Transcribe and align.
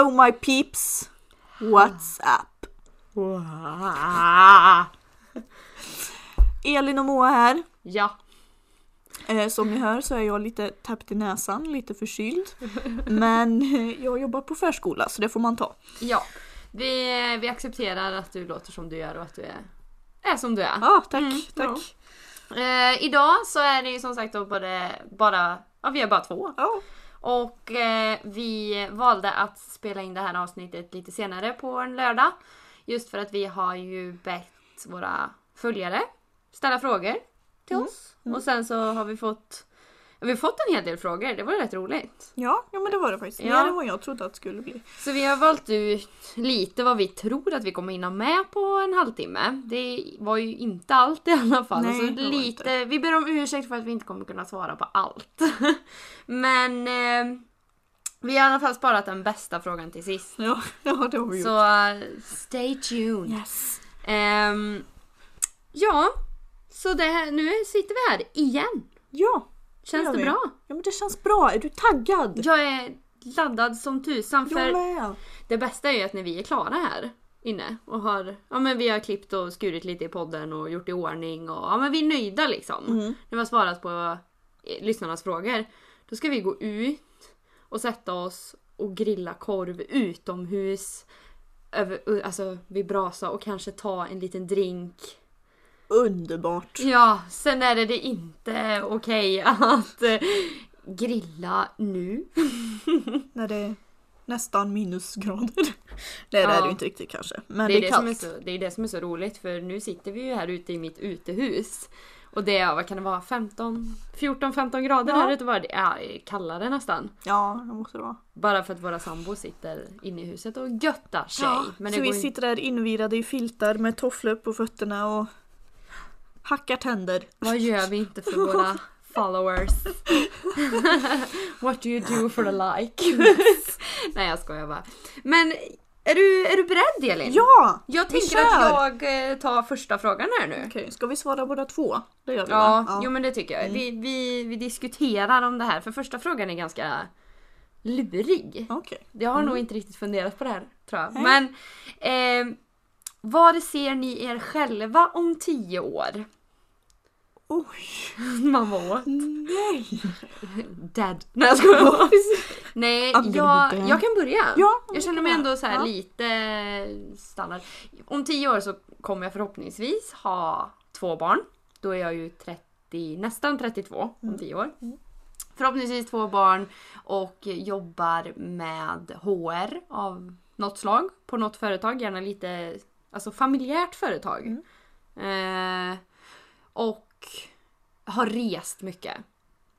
Hello 0.00 0.24
my 0.24 0.32
peeps! 0.32 1.10
What's 1.58 2.20
up? 2.20 2.66
Elin 6.64 6.98
och 6.98 7.04
Moa 7.04 7.28
här. 7.28 7.62
Ja, 7.82 8.10
Eh, 9.28 9.48
som 9.48 9.70
ni 9.70 9.78
hör 9.78 10.00
så 10.00 10.14
är 10.14 10.20
jag 10.20 10.40
lite 10.40 10.68
täppt 10.70 11.12
i 11.12 11.14
näsan, 11.14 11.72
lite 11.72 11.94
förkyld. 11.94 12.46
Men 13.06 13.62
eh, 13.62 14.04
jag 14.04 14.20
jobbar 14.20 14.40
på 14.40 14.54
förskola 14.54 15.08
så 15.08 15.22
det 15.22 15.28
får 15.28 15.40
man 15.40 15.56
ta. 15.56 15.74
ja. 16.00 16.22
Vi, 16.72 17.36
vi 17.40 17.48
accepterar 17.48 18.12
att 18.12 18.32
du 18.32 18.46
låter 18.46 18.72
som 18.72 18.88
du 18.88 18.96
gör 18.96 19.14
och 19.14 19.22
att 19.22 19.34
du 19.34 19.42
är, 19.42 19.62
är 20.32 20.36
som 20.36 20.54
du 20.54 20.62
är. 20.62 20.78
Ja, 20.80 21.02
tack, 21.10 21.20
Mm, 21.20 21.40
tack. 21.54 21.96
Eh, 22.58 23.04
idag 23.04 23.46
så 23.46 23.58
är 23.58 23.82
det 23.82 23.90
ju 23.90 23.98
som 24.00 24.14
sagt 24.14 24.32
då 24.32 24.46
både, 24.46 24.92
bara, 25.18 25.58
ja 25.82 25.90
vi 25.90 26.00
är 26.00 26.06
bara 26.06 26.20
två. 26.20 26.54
Ja. 26.56 26.80
Och 27.20 27.70
eh, 27.72 28.18
vi 28.22 28.88
valde 28.90 29.30
att 29.30 29.58
spela 29.58 30.02
in 30.02 30.14
det 30.14 30.20
här 30.20 30.34
avsnittet 30.42 30.94
lite 30.94 31.12
senare 31.12 31.52
på 31.52 31.78
en 31.78 31.96
lördag. 31.96 32.32
Just 32.84 33.10
för 33.10 33.18
att 33.18 33.32
vi 33.34 33.44
har 33.46 33.74
ju 33.74 34.12
bett 34.12 34.86
våra 34.86 35.30
följare 35.54 36.00
ställa 36.52 36.78
frågor 36.78 37.14
till 37.64 37.76
Mm, 37.76 37.86
oss. 37.86 38.16
Och 38.34 38.42
sen 38.42 38.64
så 38.64 38.92
har 38.92 39.04
vi 39.04 39.16
fått 39.16 39.66
vi 40.20 40.30
har 40.30 40.36
fått 40.36 40.56
en 40.68 40.74
hel 40.74 40.84
del 40.84 40.96
frågor, 40.96 41.34
det 41.36 41.42
var 41.42 41.52
rätt 41.52 41.74
roligt. 41.74 42.32
Ja, 42.34 42.66
ja 42.70 42.80
men 42.80 42.92
det 42.92 42.98
var 42.98 43.12
det 43.12 43.18
faktiskt. 43.18 43.40
Ja. 43.40 43.62
Mer 43.62 43.68
än 43.68 43.74
vad 43.74 43.86
jag 43.86 44.02
trodde 44.02 44.24
att 44.24 44.32
det 44.32 44.36
skulle 44.36 44.62
bli. 44.62 44.82
Så 44.98 45.12
vi 45.12 45.24
har 45.24 45.36
valt 45.36 45.70
ut 45.70 46.08
lite 46.34 46.84
vad 46.84 46.96
vi 46.96 47.08
tror 47.08 47.54
att 47.54 47.64
vi 47.64 47.72
kommer 47.72 47.92
hinna 47.92 48.10
med 48.10 48.50
på 48.50 48.60
en 48.60 48.94
halvtimme. 48.94 49.62
Det 49.64 50.16
var 50.18 50.36
ju 50.36 50.56
inte 50.56 50.94
allt 50.94 51.28
i 51.28 51.30
alla 51.30 51.64
fall. 51.64 51.82
Nej, 51.82 52.16
så 52.16 52.22
lite, 52.22 52.84
vi 52.84 53.00
ber 53.00 53.16
om 53.16 53.26
ursäkt 53.28 53.68
för 53.68 53.74
att 53.74 53.84
vi 53.84 53.90
inte 53.90 54.06
kommer 54.06 54.24
kunna 54.24 54.44
svara 54.44 54.76
på 54.76 54.84
allt. 54.84 55.40
Men 56.26 56.86
eh, 56.88 57.40
vi 58.20 58.38
har 58.38 58.50
i 58.50 58.50
alla 58.50 58.60
fall 58.60 58.74
sparat 58.74 59.06
den 59.06 59.22
bästa 59.22 59.60
frågan 59.60 59.90
till 59.90 60.04
sist. 60.04 60.34
Ja, 60.36 60.62
ja 60.82 61.08
det 61.10 61.18
har 61.18 61.26
vi 61.26 61.38
gjort. 61.38 61.46
Så 61.46 62.36
stay 62.36 62.74
tuned. 62.74 63.30
Yes. 63.30 63.80
Ehm, 64.04 64.84
ja, 65.72 66.08
så 66.70 66.94
det 66.94 67.04
här, 67.04 67.30
nu 67.30 67.50
sitter 67.66 67.94
vi 67.94 68.10
här 68.10 68.22
igen. 68.32 68.84
Ja, 69.10 69.48
Känns 69.82 70.12
det 70.12 70.18
vi. 70.18 70.24
bra? 70.24 70.40
ja 70.66 70.74
men 70.74 70.82
det 70.82 70.94
känns 70.94 71.22
bra. 71.22 71.50
Är 71.54 71.58
du 71.58 71.68
taggad? 71.68 72.40
Jag 72.44 72.62
är 72.62 72.96
laddad 73.36 73.76
som 73.76 74.02
tusan 74.02 74.48
för 74.48 74.60
Jag 74.60 74.72
med. 74.72 75.14
Det 75.48 75.58
bästa 75.58 75.90
är 75.90 75.98
ju 75.98 76.02
att 76.02 76.12
när 76.12 76.22
vi 76.22 76.38
är 76.38 76.42
klara 76.42 76.74
här 76.74 77.10
inne 77.42 77.76
och 77.84 78.00
har, 78.00 78.36
ja 78.48 78.58
men 78.58 78.78
vi 78.78 78.88
har 78.88 79.00
klippt 79.00 79.32
och 79.32 79.52
skurit 79.52 79.84
lite 79.84 80.04
i 80.04 80.08
podden 80.08 80.52
och 80.52 80.70
gjort 80.70 80.88
i 80.88 80.92
ordning 80.92 81.50
och 81.50 81.56
ja 81.56 81.76
men 81.76 81.92
vi 81.92 82.00
är 82.00 82.08
nöjda 82.08 82.46
liksom. 82.46 82.84
Mm. 82.86 82.98
När 83.06 83.14
vi 83.30 83.36
har 83.36 83.44
svarat 83.44 83.82
på 83.82 84.18
eh, 84.62 84.84
lyssnarnas 84.84 85.22
frågor. 85.22 85.64
Då 86.08 86.16
ska 86.16 86.28
vi 86.28 86.40
gå 86.40 86.60
ut 86.60 87.00
och 87.58 87.80
sätta 87.80 88.14
oss 88.14 88.56
och 88.76 88.96
grilla 88.96 89.34
korv 89.34 89.80
utomhus. 89.80 91.06
Över, 91.72 92.22
alltså 92.22 92.58
vid 92.66 92.86
brasa 92.86 93.30
och 93.30 93.42
kanske 93.42 93.70
ta 93.70 94.06
en 94.06 94.20
liten 94.20 94.46
drink. 94.46 94.94
Underbart. 95.90 96.78
Ja, 96.78 97.20
sen 97.30 97.62
är 97.62 97.74
det, 97.74 97.84
det 97.86 97.98
inte 97.98 98.82
okej 98.82 99.40
att 99.42 100.02
eh, 100.02 100.20
grilla 100.86 101.68
nu. 101.76 102.24
När 103.32 103.48
det 103.48 103.54
är 103.54 103.74
nästan 104.26 104.72
minusgrader. 104.72 105.50
Nej 105.56 105.72
det 106.30 106.38
är 106.38 106.42
Ja. 106.42 106.60
det 106.60 106.64
ju 106.66 106.70
inte 106.70 106.84
riktigt 106.84 107.10
kanske. 107.10 107.40
Men 107.46 107.66
Det 107.66 107.76
är 107.76 107.80
det 107.80 107.86
är 107.86 107.90
det, 107.90 107.96
som 107.96 108.04
är 108.06 108.08
kallt. 108.14 108.20
så, 108.20 108.44
det 108.44 108.50
är 108.50 108.58
det 108.58 108.70
som 108.70 108.84
är 108.84 108.88
så 108.88 109.00
roligt 109.00 109.38
för 109.38 109.60
nu 109.60 109.80
sitter 109.80 110.12
vi 110.12 110.22
ju 110.26 110.34
här 110.34 110.48
ute 110.48 110.72
i 110.72 110.78
mitt 110.78 110.98
utehus. 110.98 111.88
Och 112.32 112.44
det 112.44 112.58
är, 112.58 112.74
vad 112.74 112.86
kan 112.86 112.96
det 112.96 113.02
vara, 113.02 113.20
15, 113.20 113.94
14-15 114.20 114.80
grader 114.80 115.12
Ja. 115.12 115.18
här 115.20 115.32
ute 115.32 115.44
bara. 115.44 115.60
Det 115.60 115.72
är 115.72 116.18
kallare 116.26 116.68
nästan. 116.70 117.08
Ja, 117.24 117.64
det 117.68 117.72
måste 117.74 117.98
det 117.98 118.02
vara. 118.02 118.16
Bara 118.32 118.62
för 118.62 118.74
att 118.74 118.80
våra 118.80 118.98
sambor 118.98 119.34
sitter 119.34 119.86
inne 120.02 120.22
i 120.22 120.24
huset 120.24 120.56
och 120.56 120.68
göttar 120.82 121.26
sig. 121.28 121.44
Ja, 121.44 121.64
så 121.92 122.00
vi 122.00 122.12
sitter 122.12 122.40
där 122.42 122.58
invirade 122.60 123.16
i 123.16 123.22
filtar 123.22 123.74
med 123.74 123.96
tofflor 123.96 124.34
på 124.34 124.52
fötterna 124.52 125.06
och 125.18 125.26
hackar 126.50 126.76
tänder. 126.76 127.24
Vad 127.38 127.58
gör 127.58 127.86
vi 127.86 127.96
inte 127.96 128.22
för 128.22 128.32
våra 128.32 128.78
followers? 129.14 129.70
What 131.60 131.82
do 131.82 131.88
you 131.88 132.00
do 132.00 132.28
for 132.28 132.44
the 132.44 132.80
like? 132.80 133.02
Nej 134.14 134.28
jag 134.28 134.38
skojar 134.38 134.66
bara. 134.66 134.82
Men 135.24 135.52
är 136.04 136.14
du, 136.14 136.46
är 136.46 136.56
du 136.56 136.64
beredd 136.64 137.12
Elin? 137.12 137.32
Ja! 137.32 137.84
Jag 137.86 138.08
tänker 138.08 138.38
att 138.38 138.52
kör! 138.52 138.70
jag 139.00 139.30
eh, 139.30 139.36
tar 139.38 139.62
första 139.62 139.98
frågan 139.98 140.28
här 140.40 140.46
nu. 140.48 140.64
Okej, 140.66 140.90
ska 140.90 141.06
vi 141.06 141.16
svara 141.16 141.46
båda 141.46 141.64
två? 141.64 142.00
Det 142.24 142.34
gör 142.34 142.46
vi 142.46 142.52
Ja, 142.52 142.84
va? 142.88 143.00
jo 143.04 143.10
men 143.10 143.22
det 143.22 143.30
tycker 143.30 143.54
jag. 143.54 143.62
Mm. 143.64 143.74
Vi, 143.74 143.90
vi, 143.90 144.44
vi 144.44 144.56
diskuterar 144.56 145.42
om 145.42 145.58
det 145.58 145.64
här 145.64 145.80
för 145.80 145.92
första 145.92 146.18
frågan 146.18 146.50
är 146.50 146.54
ganska 146.54 147.00
lurig. 147.82 148.66
Okej. 148.70 148.98
Jag 149.12 149.30
har 149.30 149.36
Mm. 149.38 149.48
nog 149.48 149.58
inte 149.58 149.74
riktigt 149.74 149.96
funderat 149.96 150.38
på 150.38 150.44
det 150.44 150.50
här 150.50 150.62
tror 150.90 151.02
jag. 151.02 151.14
Nej. 151.14 151.22
Men 151.22 151.44
eh, 152.50 152.54
var 153.20 153.60
ser 153.60 153.94
ni 153.94 154.24
er 154.24 154.38
själva 154.38 155.10
om 155.14 155.38
tio 155.40 155.80
år? 155.80 156.24
Oj, 157.52 157.64
Man 158.42 158.70
var 158.70 158.88
what? 158.88 159.02
nej! 159.06 159.86
Dead. 160.94 161.24
Nej 161.32 161.48
jag 161.48 161.58
skojar. 161.58 162.08
Nej, 162.74 163.12
jag, 163.12 163.74
jag 163.88 164.00
kan 164.00 164.10
börja. 164.16 164.44
Ja, 164.56 164.70
Jag 164.94 165.02
känner 165.02 165.22
mig 165.22 165.32
ändå 165.32 165.56
så 165.56 165.66
här 165.66 165.74
Ja. 165.74 165.84
lite 165.84 166.26
standard. 167.16 167.60
Om 168.06 168.24
tio 168.24 168.48
år 168.48 168.60
så 168.60 168.74
kommer 169.00 169.26
jag 169.26 169.32
förhoppningsvis 169.32 170.12
ha 170.12 170.70
två 170.92 171.16
barn. 171.16 171.40
Då 171.80 171.90
är 171.90 171.98
jag 171.98 172.14
ju 172.14 172.30
30, 172.30 173.16
nästan 173.16 173.58
32 173.58 174.14
om 174.22 174.38
tio 174.38 174.54
år. 174.54 174.74
Mm. 174.82 174.96
Förhoppningsvis 175.56 176.10
två 176.10 176.28
barn 176.28 176.68
och 177.04 177.38
jobbar 177.42 178.32
med 178.36 179.10
HR 179.22 179.80
av 179.88 180.36
något 180.56 180.78
slag 180.78 181.10
på 181.26 181.36
något 181.36 181.56
företag. 181.56 182.02
Gärna 182.02 182.20
lite 182.20 182.78
alltså 183.10 183.30
familjärt 183.30 183.94
företag. 183.94 184.56
Mm. 185.16 185.92
Eh, 185.92 185.98
och 186.72 187.06
har 188.04 188.26
rest 188.26 188.82
mycket. 188.82 189.16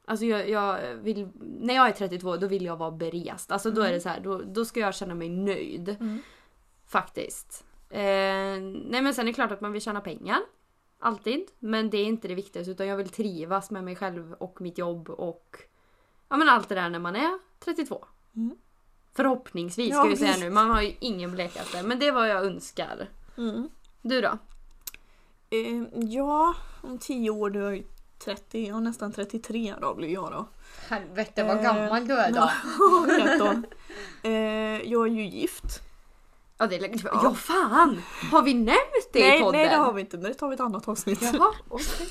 Alltså 0.05 0.25
jag, 0.25 0.49
jag 0.49 0.95
vill, 0.95 1.29
när 1.39 1.73
jag 1.73 1.87
är 1.87 1.91
32 1.91 2.37
då 2.37 2.47
vill 2.47 2.65
jag 2.65 2.77
vara 2.77 2.91
berest. 2.91 3.51
Alltså 3.51 3.71
då 3.71 3.81
är 3.81 3.91
det 3.91 3.99
så 3.99 4.09
här, 4.09 4.19
då, 4.19 4.41
då 4.41 4.65
ska 4.65 4.79
jag 4.79 4.95
känna 4.95 5.15
mig 5.15 5.29
nöjd. 5.29 5.89
Mm. 5.89 6.21
Faktiskt. 6.87 7.65
Eh, 7.89 7.99
nej 8.85 9.01
men 9.01 9.13
sen 9.13 9.25
är 9.25 9.31
det 9.31 9.33
klart 9.33 9.51
att 9.51 9.61
man 9.61 9.71
vill 9.71 9.81
tjäna 9.81 10.01
pengar. 10.01 10.39
Alltid. 10.99 11.47
Men 11.59 11.89
det 11.89 11.97
är 11.97 12.05
inte 12.05 12.27
det 12.27 12.35
viktigaste 12.35 12.71
utan 12.71 12.87
jag 12.87 12.97
vill 12.97 13.09
trivas 13.09 13.71
med 13.71 13.83
mig 13.83 13.95
själv 13.95 14.33
och 14.33 14.61
mitt 14.61 14.77
jobb 14.77 15.09
och 15.09 15.57
ja 16.29 16.37
men 16.37 16.49
allt 16.49 16.69
det 16.69 16.75
där 16.75 16.89
när 16.89 16.99
man 16.99 17.15
är 17.15 17.39
32. 17.59 18.05
Mm. 18.35 18.57
Förhoppningsvis 19.13 19.89
Ja, 19.89 19.99
ska 19.99 20.09
vi 20.09 20.17
säga 20.17 20.37
nu. 20.39 20.49
Man 20.49 20.69
har 20.69 20.81
ju 20.81 20.93
ingen 20.99 21.31
blekaste. 21.31 21.83
Men 21.83 21.99
det 21.99 22.07
är 22.07 22.11
vad 22.11 22.29
jag 22.29 22.45
önskar. 22.45 23.09
Mm. 23.37 23.69
Du 24.01 24.21
då? 24.21 24.37
Eh, 25.53 25.83
ja, 25.93 26.55
om 26.81 26.97
tio 26.97 27.29
år 27.29 27.49
då 27.49 27.59
är 27.59 27.63
jag 27.63 27.75
ju 27.77 27.83
30, 28.23 28.67
ja 28.67 28.79
nästan 28.79 29.11
33 29.11 29.75
då 29.81 29.95
blir 29.95 30.09
jag 30.09 30.31
då. 30.31 30.47
Helvete 30.89 31.43
vad 31.43 31.61
gammal 31.61 32.07
du 32.07 32.13
är 32.13 32.31
Ja, 32.35 32.51
rätt 33.07 33.39
då. 33.39 33.61
Eh, 34.29 34.81
jag 34.91 35.07
är 35.07 35.11
ju 35.11 35.25
gift. 35.25 35.81
Ja, 36.57 36.67
det 36.67 36.75
är, 36.75 37.01
ja 37.03 37.33
fan! 37.33 38.01
Har 38.31 38.43
vi 38.43 38.53
nämnt 38.53 39.09
det 39.13 39.19
i 39.19 39.21
Nej, 39.21 39.41
podden? 39.41 39.61
nej 39.61 39.69
det 39.69 39.75
har 39.75 39.93
vi 39.93 40.01
inte 40.01 40.17
men 40.17 40.31
det 40.31 40.33
tar 40.33 40.47
vi 40.47 40.53
i 40.53 40.55
ett 40.55 40.59
annat 40.59 40.87
avsnitt. 40.87 41.21
Jaha, 41.21 41.53
okej. 41.69 42.07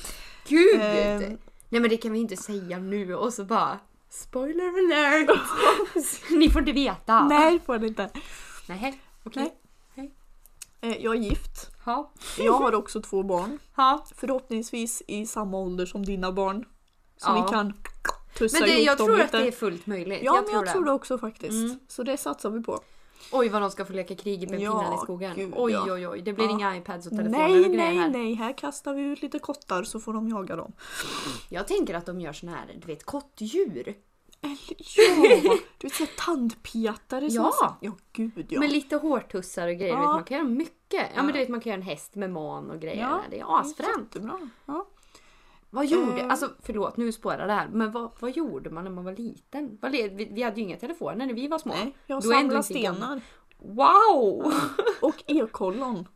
Gud! 0.47 0.81
Ehm. 0.81 1.37
Nej 1.69 1.81
men 1.81 1.89
det 1.89 1.97
kan 1.97 2.11
vi 2.11 2.19
inte 2.19 2.37
säga 2.37 2.77
nu 2.77 3.15
och 3.15 3.33
så 3.33 3.43
bara 3.43 3.79
Spoiler 4.09 4.67
alert! 4.67 5.39
Ni 6.29 6.49
får 6.49 6.59
inte 6.59 6.71
veta. 6.71 7.27
Nej 7.27 7.53
det 7.53 7.65
får 7.65 7.77
det 7.77 7.87
inte. 7.87 8.09
Nej. 8.67 9.01
Okej. 9.23 9.55
Eh, 10.81 10.97
jag 10.97 11.15
är 11.15 11.19
gift. 11.19 11.70
Ja. 11.85 12.11
Jag 12.37 12.53
har 12.53 12.75
också 12.75 13.01
två 13.01 13.23
barn. 13.23 13.59
Ja. 13.75 14.05
Förhoppningsvis 14.15 15.03
i 15.07 15.25
samma 15.25 15.57
ålder 15.57 15.85
som 15.85 16.05
dina 16.05 16.31
barn. 16.31 16.65
Så 17.17 17.29
Ja. 17.29 17.43
vi 17.45 17.51
kan 17.53 17.73
tussa 18.37 18.57
Men 18.59 18.67
det, 18.69 18.73
ihop 18.75 18.85
jag 18.85 18.97
dem 18.97 19.07
tror 19.07 19.17
lite. 19.17 19.25
att 19.25 19.31
det 19.43 19.47
är 19.47 19.51
fullt 19.51 19.85
möjligt. 19.87 20.19
Ja 20.23 20.35
jag 20.35 20.45
men 20.45 20.53
jag 20.65 20.73
tror 20.73 20.85
det 20.85 20.91
också 20.91 21.17
faktiskt. 21.17 21.51
Mm. 21.51 21.79
Så 21.87 22.03
det 22.03 22.17
satsar 22.17 22.49
vi 22.49 22.63
på. 22.63 22.79
Oj 23.31 23.49
vad 23.49 23.61
de 23.61 23.71
ska 23.71 23.85
få 23.85 23.93
leka 23.93 24.15
krig 24.15 24.49
med 24.49 24.61
Ja, 24.61 24.79
pinnen 24.79 24.93
i 24.93 24.97
skogen. 24.97 25.35
gud, 25.35 25.53
oj 25.55 25.71
ja. 25.71 25.93
oj 25.93 26.07
oj, 26.07 26.21
det 26.21 26.33
blir 26.33 26.45
Ja. 26.45 26.51
inga 26.51 26.77
iPads 26.77 27.05
och 27.07 27.11
telefoner 27.11 27.37
Nej 27.47 27.65
och 27.65 27.71
nej 27.71 27.97
här. 27.97 28.09
nej, 28.09 28.33
här 28.33 28.57
kastar 28.57 28.93
vi 28.93 29.01
ut 29.01 29.21
lite 29.21 29.39
kottar 29.39 29.83
så 29.83 29.99
får 29.99 30.13
de 30.13 30.29
jaga 30.29 30.55
dem. 30.55 30.71
Jag 31.49 31.67
tänker 31.67 31.93
att 31.93 32.05
de 32.05 32.21
gör 32.21 32.33
såna 32.33 32.51
här, 32.51 32.75
du 32.81 32.87
vet 32.87 33.03
kottdjur. 33.05 33.93
Ja! 34.41 34.49
Du 35.77 35.87
vet 35.87 35.93
såhär 35.93 36.11
tandpetare 36.17 37.31
som 37.31 37.43
Ja. 37.43 37.51
så- 37.51 37.75
Ja 37.81 37.91
gud 38.13 38.45
ja. 38.49 38.59
Med 38.59 38.71
lite 38.71 38.95
hårtussar 38.95 39.67
och 39.67 39.73
grejer. 39.75 39.93
Ja. 39.93 39.99
Vet, 39.99 40.07
man 40.07 40.23
kan 40.23 40.37
göra 40.37 40.47
mycket. 40.47 41.09
Ja, 41.15 41.23
men 41.23 41.27
du 41.33 41.39
vet 41.39 41.49
man 41.49 41.59
kan 41.61 41.69
göra 41.69 41.77
en 41.81 41.87
häst 41.87 42.15
med 42.15 42.29
man 42.31 42.71
och 42.71 42.79
grejer. 42.79 43.01
Ja. 43.01 43.21
Det 43.29 43.39
är 43.39 43.59
asfränt. 43.59 43.97
Jättebra. 44.15 44.49
Ja. 44.65 44.87
Vad 45.69 45.85
gjorde, 45.85 46.21
Eh. 46.21 46.29
alltså 46.31 46.49
förlåt 46.61 46.97
nu 46.97 47.11
spårar 47.11 47.47
det 47.47 47.53
här, 47.53 47.67
men 47.67 47.91
vad, 47.91 48.11
vad 48.19 48.31
gjorde 48.31 48.69
man 48.69 48.83
när 48.83 48.91
man 48.91 49.03
var 49.03 49.11
liten? 49.15 49.77
Vi, 49.91 50.27
vi 50.31 50.43
hade 50.43 50.55
ju 50.57 50.61
inga 50.63 50.77
telefoner 50.77 51.25
när 51.25 51.33
vi 51.33 51.47
var 51.47 51.59
små. 51.59 51.73
Nej, 51.73 51.95
jag 52.07 52.23
samlar 52.23 52.57
inte 52.57 52.73
gammal. 52.73 52.95
stenar. 52.95 53.21
Wow! 53.59 54.53
Och 55.01 55.23
ekollon. 55.27 56.07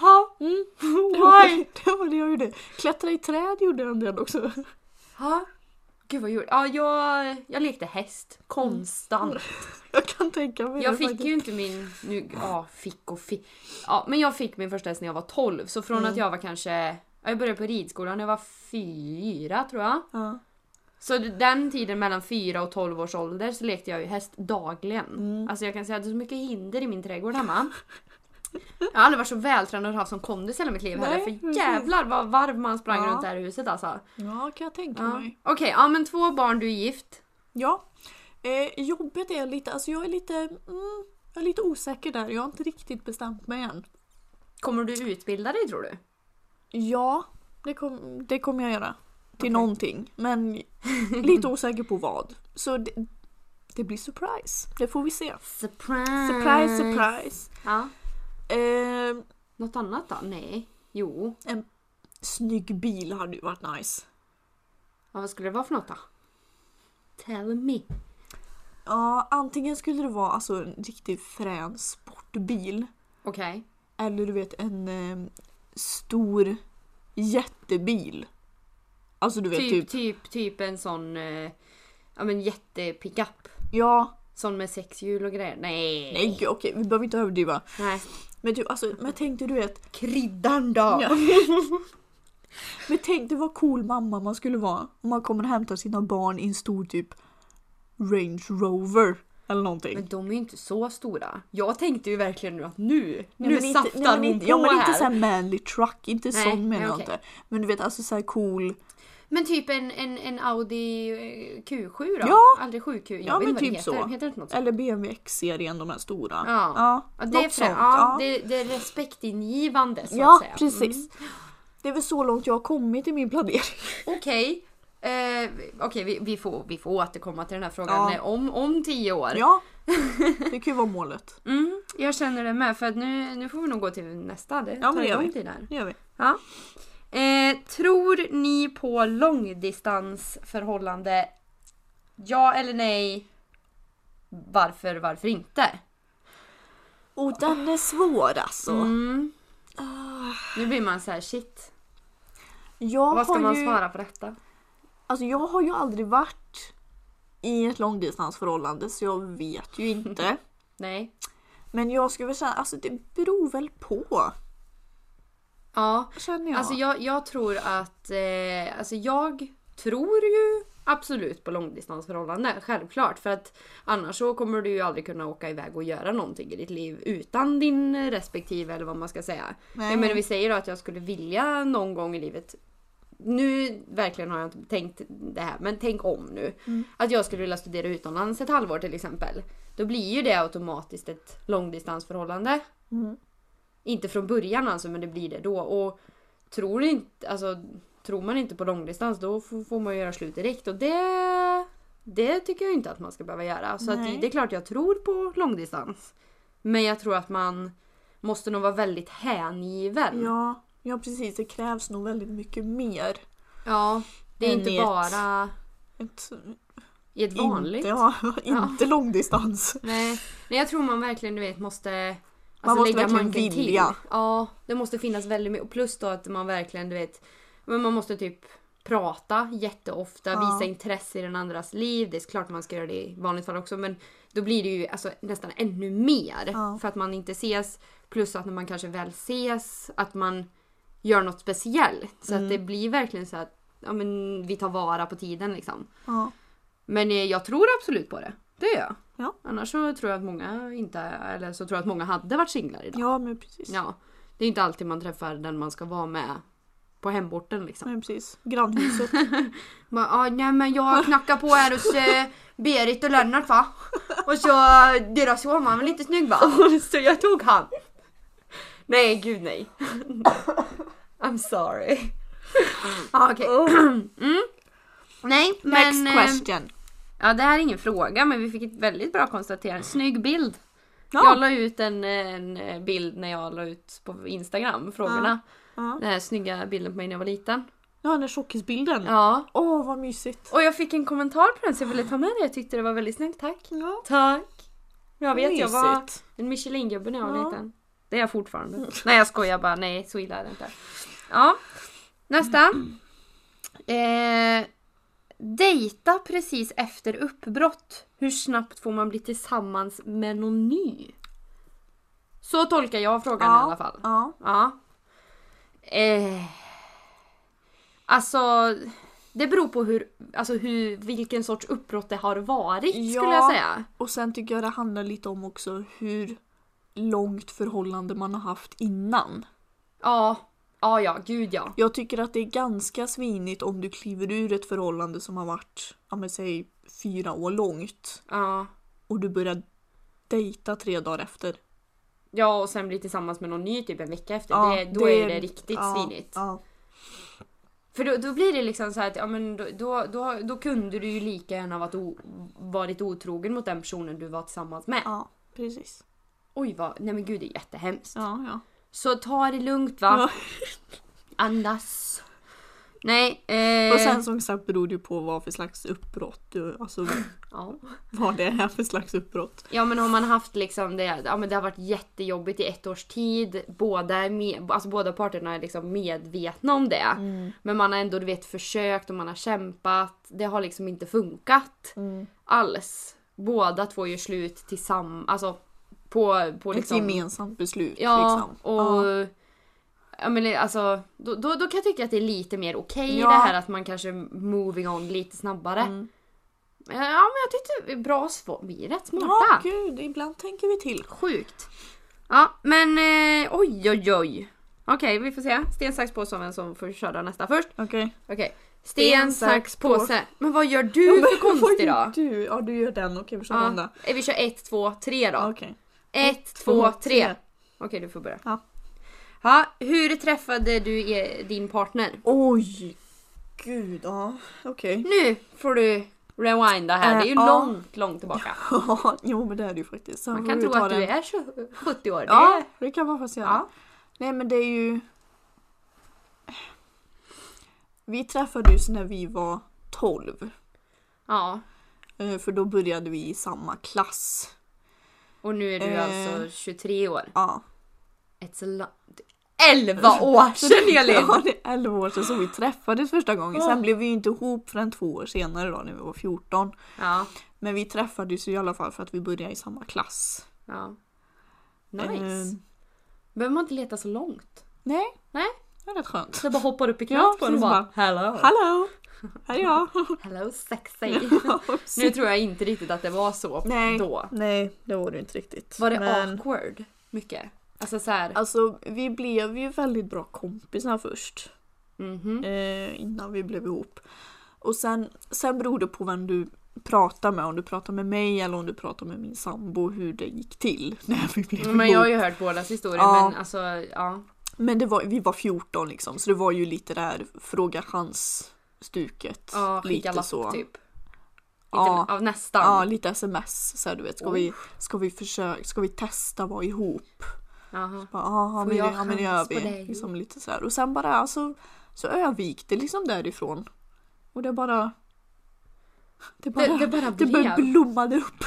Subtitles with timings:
[0.00, 0.64] Ha, Mm.
[0.80, 1.18] Det why?
[1.20, 1.48] var,
[1.84, 2.52] det var det jag gjorde.
[2.78, 4.50] Klättra i träd gjorde jag en del också.
[5.18, 5.44] Ha?
[6.12, 9.36] Gud vad gjorde Ja, jag, jag lekte häst konstant.
[9.92, 11.28] Jag kan tänka mig Jag det fick faktiskt.
[11.28, 11.90] ju inte min...
[12.08, 13.48] Nu, ja, fick och fick.
[13.86, 15.66] Ja, men jag fick min första häst när jag var 12.
[15.66, 16.10] Så från Mm.
[16.10, 16.70] att jag var kanske...
[16.70, 16.96] ja,
[17.30, 20.02] Jag började på ridskolan när jag var fyra tror jag.
[20.12, 20.38] Ja.
[20.98, 25.06] Så den tiden mellan 4 och 12 års ålder så lekte jag ju häst dagligen.
[25.06, 25.48] Mm.
[25.48, 27.66] Alltså jag kan säga att det är så mycket hinder i min trädgård hemma.
[28.78, 31.24] Jag har aldrig varit så vältränad och haft sån kondis hela mitt liv Nej, heller.
[31.24, 31.56] För precis.
[31.56, 33.10] jävlar vad varv man sprang Ja.
[33.10, 34.00] runt där i huset alltså.
[34.16, 35.08] ja, kan jag tänka Ja.
[35.18, 35.38] mig.
[35.42, 37.22] Okej, ja men två barn, du är gift.
[37.52, 37.84] Ja.
[38.42, 41.04] Eh, jobbet är lite, alltså jag är lite, mm,
[41.34, 42.28] jag är lite osäker där.
[42.28, 43.84] Jag har inte riktigt bestämt mig än.
[44.60, 45.90] Kommer du utbilda dig tror du?
[46.78, 47.24] Ja,
[47.64, 48.94] det, kom, det kommer jag göra.
[49.30, 49.50] Till Okej.
[49.50, 50.12] någonting.
[50.16, 50.62] Men
[51.22, 52.34] lite osäker på vad.
[52.54, 52.90] Så det,
[53.76, 54.68] det blir surprise.
[54.78, 55.34] Det får vi se.
[55.42, 56.26] Surprise!
[56.28, 57.50] Surprise, surprise.
[57.64, 57.88] Ja.
[58.52, 59.16] Eh,
[59.56, 60.16] Något annat då?
[60.22, 60.68] Nej.
[60.92, 61.36] Jo.
[62.20, 64.02] snygg bil hade ju varit nice.
[65.12, 65.94] Ja, vad skulle det vara för något då?
[67.16, 67.80] Tell me.
[68.84, 72.86] Ja, antingen skulle det vara alltså en riktigt frän sportbil.
[73.22, 73.62] Okej.
[73.96, 75.30] Eller du vet en eh,
[75.74, 76.56] stor
[77.14, 78.26] jättebil.
[79.18, 81.50] Alltså du vet Typ, typ, typ, typ en sån eh,
[82.16, 83.48] ja, men jättepickup.
[83.72, 85.56] ja, Sån med sex hjul och grejer.
[85.60, 86.12] Nej.
[86.12, 87.60] nej gud, okej vi behöver inte överdriva.
[87.78, 88.00] Nej.
[88.44, 89.92] Men typ alltså, men tänk dig du vet.
[89.92, 90.80] Kryddan då!
[91.00, 91.08] Ja.
[92.88, 94.86] men tänk dig vad cool mamma man skulle vara.
[95.00, 97.08] Om man kommer och hämtar sina barn i en stor typ
[97.98, 99.16] Range Rover.
[99.48, 99.94] Eller någonting.
[99.94, 101.40] Men de är ju inte så stora.
[101.50, 104.50] Jag tänkte ju verkligen nu att nu, Ja, nu inte- saftar nej, hon inte, på
[104.50, 104.76] Ja men här.
[104.88, 107.04] inte såhär manly truck, inte Nej, sån menar nej, jag okej.
[107.04, 107.18] inte.
[107.48, 108.74] Men du vet alltså såhär cool.
[109.34, 112.28] Men typ en, en, en Audi eh, Q7 då?
[112.28, 112.40] Ja.
[112.60, 113.12] Aldrig 7Q.
[113.14, 113.82] Jag Ja, vet men typ heter.
[113.82, 114.06] så.
[114.06, 114.60] Heter inte något sånt?
[114.62, 116.44] Eller BMW X-serien, de här stora.
[116.46, 116.72] Ja.
[116.76, 117.70] ja, Ja, det, är sånt.
[117.70, 118.16] ja, Ja.
[118.20, 120.54] det, det är respektingivande så Ja, att säga.
[120.58, 120.96] precis.
[121.18, 121.30] Mm.
[121.82, 123.60] Det är väl så långt jag har kommit i min planering.
[124.06, 124.64] Okej.
[125.00, 125.50] Eh,
[125.80, 128.22] Okej, vi, vi, får, vi får återkomma till den här frågan Ja.
[128.22, 129.30] om, om tio år.
[129.36, 129.62] Ja,
[130.50, 131.40] det kan ju vara målet.
[131.46, 134.62] Mm, jag känner det med för att nu, nu får vi nog gå till nästa.
[134.62, 135.32] Det Ja, men det gör lång vi.
[135.32, 135.66] tid här.
[135.68, 135.94] Det gör vi.
[136.16, 136.38] Ja.
[137.12, 141.28] Eh, tror ni på långdistansförhållande?
[142.16, 143.26] Ja eller nej?
[144.28, 145.78] Varför, varför inte?
[147.14, 148.72] Och den är svår alltså.
[148.72, 149.32] Mm.
[149.76, 151.72] Ah, Nu blir man så här shit.
[152.78, 154.36] Jag Vad ska man ju, svara på detta?
[155.06, 156.74] Alltså jag har ju aldrig varit
[157.40, 160.36] i ett långdistansförhållande så jag vet ju inte.
[160.76, 161.12] Nej.
[161.72, 164.32] Men jag skulle väl säga, alltså det beror väl på.
[165.74, 166.58] Ja, Känner jag.
[166.58, 168.10] alltså jag, jag tror att...
[168.10, 169.46] Eh, alltså jag
[169.76, 173.18] tror ju absolut på långdistansförhållande, självklart.
[173.18, 176.56] För att annars så kommer du ju aldrig kunna åka iväg och göra någonting i
[176.56, 179.54] ditt liv utan din respektive eller vad man ska säga.
[179.72, 179.96] Nej.
[179.96, 182.54] Menar vi säger då att jag skulle vilja någon gång i livet
[183.24, 186.52] nu verkligen har jag inte tänkt det här, men tänk om nu.
[186.66, 186.84] Mm.
[186.96, 189.42] Att jag skulle vilja studera utomlands ett halvår till exempel.
[189.76, 192.60] Då blir ju det automatiskt ett långdistansförhållande.
[192.90, 193.16] Mm.
[193.84, 195.58] Inte från början alltså, men det blir det då.
[195.58, 196.00] Och
[196.50, 197.56] tror, inte, alltså,
[198.02, 200.68] tror man inte på långdistans då får man göra slut direkt.
[200.68, 201.66] Och det,
[202.04, 203.78] det tycker jag inte att man ska behöva göra.
[203.78, 206.14] Så att det är klart jag tror på långdistans.
[206.62, 207.70] Men jag tror att man
[208.20, 210.22] måste nog vara väldigt hängiven.
[210.22, 213.16] Ja, ja precis, det krävs nog väldigt mycket mer.
[213.66, 214.02] Ja,
[214.38, 215.48] det är inte bara
[215.98, 216.32] Ett,
[217.14, 217.76] i ett vanligt.
[217.76, 219.76] Inte, ja, inte långdistans.
[219.82, 220.20] Nej.
[220.50, 222.16] Nej, jag tror man verkligen du vet måste
[222.62, 223.86] alltså, Man måste verkligen vilja.
[223.86, 223.96] Till.
[224.10, 225.64] Ja, det måste finnas väldigt mycket.
[225.64, 227.22] Och Plus då att man verkligen du vet,
[227.64, 228.38] men man måste typ
[228.84, 230.40] prata jätteofta, Ja.
[230.40, 232.10] visa intresse i den andras liv.
[232.10, 233.96] Det är klart man ska göra det i vanligt fall också men
[234.32, 236.50] då blir det ju alltså, nästan ännu mer.
[236.52, 236.78] Ja.
[236.80, 237.78] För att man inte ses.
[238.08, 240.44] Plus att när man kanske väl ses att man
[241.02, 242.14] gör något speciellt.
[242.24, 242.44] Så Mm.
[242.44, 245.86] att det blir verkligen så att ja, men, vi tar vara på tiden liksom.
[246.06, 246.30] Ja.
[246.84, 248.32] Men eh, jag tror absolut på det.
[248.62, 248.94] Det gör jag.
[249.16, 249.34] Ja.
[249.42, 252.50] Annars så tror jag att många inte, eller så tror jag att många hade varit
[252.50, 253.00] singlar idag.
[253.00, 253.68] ja, men precis.
[253.68, 253.94] Ja.
[254.38, 256.40] Det är inte alltid man träffar den man ska vara med
[257.00, 257.90] på hemorten liksom.
[257.90, 258.38] Men precis.
[258.42, 259.10] Grannhuset.
[259.88, 262.26] Bara, ah, nej men jag knackar på här hos eh,
[262.56, 263.66] Berit och Lennart va?
[264.26, 264.48] Och så
[265.14, 266.38] deras son var väl lite snygg va?
[266.90, 267.66] så jag tog han.
[268.86, 269.66] Nej gud nej.
[271.20, 271.98] I'm sorry.
[273.10, 273.46] Ah, Okej.
[274.20, 274.42] mm.
[275.22, 276.04] Nej men...
[276.04, 276.70] Next eh, question.
[277.22, 279.82] Ja, det här är ingen fråga, men vi fick ett väldigt bra konstaterande.
[279.84, 280.58] Snygg bild.
[281.10, 281.20] Ja.
[281.24, 285.40] Jag la ut en, en bild när jag la ut på Instagram frågorna.
[285.74, 285.82] Ja.
[286.00, 287.64] Den här snygga bilden på mig när jag var liten.
[288.02, 289.04] Ja, den där tjockisbilden.
[289.04, 289.48] Ja.
[289.52, 290.52] Åh, vad mysigt.
[290.52, 292.42] Och jag fick en kommentar på den så jag ville ta med det.
[292.44, 293.40] Jag tyckte det var väldigt snyggt.
[293.40, 293.66] Tack.
[293.68, 294.02] Ja.
[294.06, 294.68] Tack.
[295.18, 296.24] Jag vet, jag var Mysigt.
[296.36, 297.50] en Michelin-gubbe när jag var Ja.
[297.50, 297.72] liten.
[298.08, 298.86] Det är jag fortfarande.
[299.04, 300.66] Nej jag skojar bara, nej så illa är det inte.
[301.30, 301.56] Ja.
[302.28, 302.70] Nästa.
[303.86, 304.66] Eh,
[305.44, 308.06] dejta precis efter uppbrott.
[308.16, 311.10] Hur snabbt får man bli tillsammans med någon ny?
[312.40, 313.60] Så tolkar jag frågan Ja.
[313.60, 314.00] i alla fall.
[314.02, 314.32] Ja.
[314.44, 314.70] Ja.
[315.82, 316.44] Eh,
[318.06, 318.38] alltså,
[319.32, 323.34] det beror på hur, alltså hur, vilken sorts uppbrott det har varit skulle Ja.
[323.34, 323.84] jag säga.
[323.96, 326.36] Och sen tycker jag det handlar lite om också hur
[326.94, 329.46] långt förhållande man har haft innan.
[330.02, 330.36] Ja,
[330.82, 331.72] ja, ja, gud ja.
[331.76, 335.44] Jag tycker att det är ganska svinigt om du kliver ur ett förhållande som har
[335.44, 336.68] varit, ja men säg
[337.02, 338.66] fyra år långt Ja,
[339.06, 339.62] och du börjar
[340.28, 341.56] dejta tre dagar efter.
[342.30, 344.54] ja och sen bli tillsammans med någon ny typ en vecka efter.
[344.54, 346.32] Ja, det, då är det riktigt ja, svinigt.
[346.34, 346.62] Ja.
[347.94, 350.56] För då, då blir det liksom så här att ja, men då, då, då, då
[350.56, 352.18] kunde du ju lika gärna varit o,
[352.58, 355.02] varit otrogen mot den personen du var tillsammans med.
[355.04, 356.04] ja, precis.
[356.54, 358.16] Oj vad, nej men gud det är jättehemskt.
[358.16, 358.60] Ja, ja.
[358.92, 360.30] Så ta det lugnt va.
[361.36, 362.22] Andas.
[363.04, 363.44] Nej.
[363.46, 367.06] Eh, Och sen som sagt beror det ju på vad för slags uppbrott du, alltså
[367.50, 367.74] ja.
[368.10, 369.64] vad det är för slags uppbrott.
[369.70, 372.86] ja men har man haft liksom det, ja men det har varit jättejobbigt i ett
[372.86, 373.62] års tid.
[373.78, 377.06] Båda, är med, alltså båda parterna är liksom medvetna om det.
[377.62, 380.26] Men man har ändå du vet försökt och man har kämpat.
[380.28, 381.94] Det har liksom inte funkat
[382.44, 383.16] alls.
[383.34, 385.28] Båda två gör slut tillsammans.
[385.28, 385.56] Alltså
[386.12, 386.96] på, på liksom...
[386.96, 387.94] Ett gemensamt beslut.
[387.98, 388.74] Ja, liksom.
[388.76, 389.06] och...
[389.06, 389.26] Ja.
[390.18, 393.18] Ja, men alltså, då, då, då kan jag tycka att det är lite mer okej
[393.20, 393.28] Ja.
[393.28, 395.80] det här att man kanske moving on lite snabbare.
[395.80, 396.08] Mm.
[396.88, 398.60] Ja men jag tyckte bra svar.
[398.62, 399.26] Vi är rätt smarta.
[399.26, 401.04] ja, gud, ibland tänker vi till.
[401.04, 401.68] Sjukt.
[402.28, 404.52] Ja men eh, oj oj oj.
[404.84, 405.60] Okej vi får se.
[405.74, 407.68] Sten, sax, påse vem som får köra nästa först.
[407.76, 408.14] Okej.
[408.28, 408.54] Okej.
[408.84, 410.20] Sten, Sten, sax, påse.
[410.38, 411.84] Men vad gör du Ja, för då?
[411.84, 413.70] gör Du, ja du gör den, okej vi kör Ja.
[413.76, 413.88] då.
[414.10, 415.38] Eh, Vi kör ett, två, tre då.
[415.50, 415.74] Okej.
[416.12, 417.34] Ett, två, tre.
[417.78, 418.38] Okej du får börja.
[418.44, 418.60] Ja.
[419.42, 422.20] Ja, hur träffade du e- din partner?
[422.24, 422.96] Oj!
[423.64, 424.96] Gud, ja okej.
[424.96, 426.04] Nu får du
[426.36, 427.46] rewinda här, det är ju Eh, ja.
[427.46, 428.56] långt, långt tillbaka.
[428.70, 430.22] Ja, jo men det är det ju faktiskt.
[430.24, 431.08] Sen Man får kan vi tro ta att du den.
[431.08, 432.24] är 20 70 år.
[432.28, 433.48] Ja, Det, det kan man faktiskt göra.
[433.48, 433.68] ja.
[434.18, 435.00] Nej men det är ju...
[438.04, 439.58] Vi träffades när vi var
[439.90, 440.50] 12.
[441.26, 441.60] ja.
[442.18, 444.50] eh, För då började vi i samma klass.
[445.42, 446.04] Och nu är du Eh.
[446.04, 447.22] alltså 23 år.
[447.34, 447.62] Ja.
[448.40, 449.20] It's a lot.
[449.72, 451.14] 11 år sedan Elin!
[451.28, 453.62] Ja, det är 11 år sedan som vi träffades första gången.
[453.62, 456.72] Sen blev vi ju inte ihop förrän två år senare då när vi var 14.
[457.00, 457.26] Ja,
[457.58, 460.46] Men vi träffades ju i alla fall för att vi började i samma klass.
[460.66, 460.96] ja.
[461.90, 462.12] Nice.
[462.14, 462.58] Eh,
[463.34, 464.64] Behöver man inte leta så långt.
[464.82, 465.46] nej, Nej,
[465.84, 466.34] det är rätt skönt.
[466.34, 468.38] så bara hoppar upp i Ja, knät på en och precis, bara Hello!
[468.42, 468.88] Hallå!
[469.46, 469.88] Här är jag.
[470.20, 471.28] Hello sexy!
[472.02, 474.28] nu tror jag inte riktigt att det var så Nej, då.
[474.32, 475.78] nej, det var det inte riktigt.
[475.80, 476.84] Var det Men, awkward?
[477.10, 477.42] Mycket?
[477.78, 481.50] Alltså såhär, Alltså vi blev ju väldigt bra kompisar först.
[481.96, 482.44] mhm.
[482.44, 484.00] Eh, innan vi blev ihop.
[484.58, 486.46] Och sen, sen beror det på vem du
[486.84, 487.44] pratar med.
[487.44, 489.90] Om du pratar med mig eller om du pratar med min sambo.
[489.90, 493.28] Hur det gick till när vi blev Men jag har ju hört bådas historier Ja.
[493.30, 493.58] men alltså
[493.92, 494.22] ja.
[494.56, 496.18] Men det var, vi var 14 liksom.
[496.18, 498.51] Så det var ju lite där fråga chans
[498.82, 499.50] stuket.
[499.54, 500.50] Ja, lite lapp så.
[500.50, 500.66] typ.
[500.66, 500.78] Lite,
[501.70, 502.04] Ja.
[502.08, 502.18] ja.
[502.18, 502.62] nästan.
[502.62, 503.72] Ja, lite sms.
[503.76, 504.32] Så här, du vet, ska, Oh.
[504.32, 507.22] vi, ska, vi försöka, ska vi testa vara ihop?
[507.70, 509.84] Bara, ja, men, ja, men det gör vi.
[509.84, 510.62] Liksom lite så här.
[510.62, 511.54] Och sen bara alltså,
[511.94, 513.68] så övergick det liksom därifrån.
[514.32, 514.90] Och det bara...
[516.36, 518.44] Det bara, Det, det bara det bara blommade upp.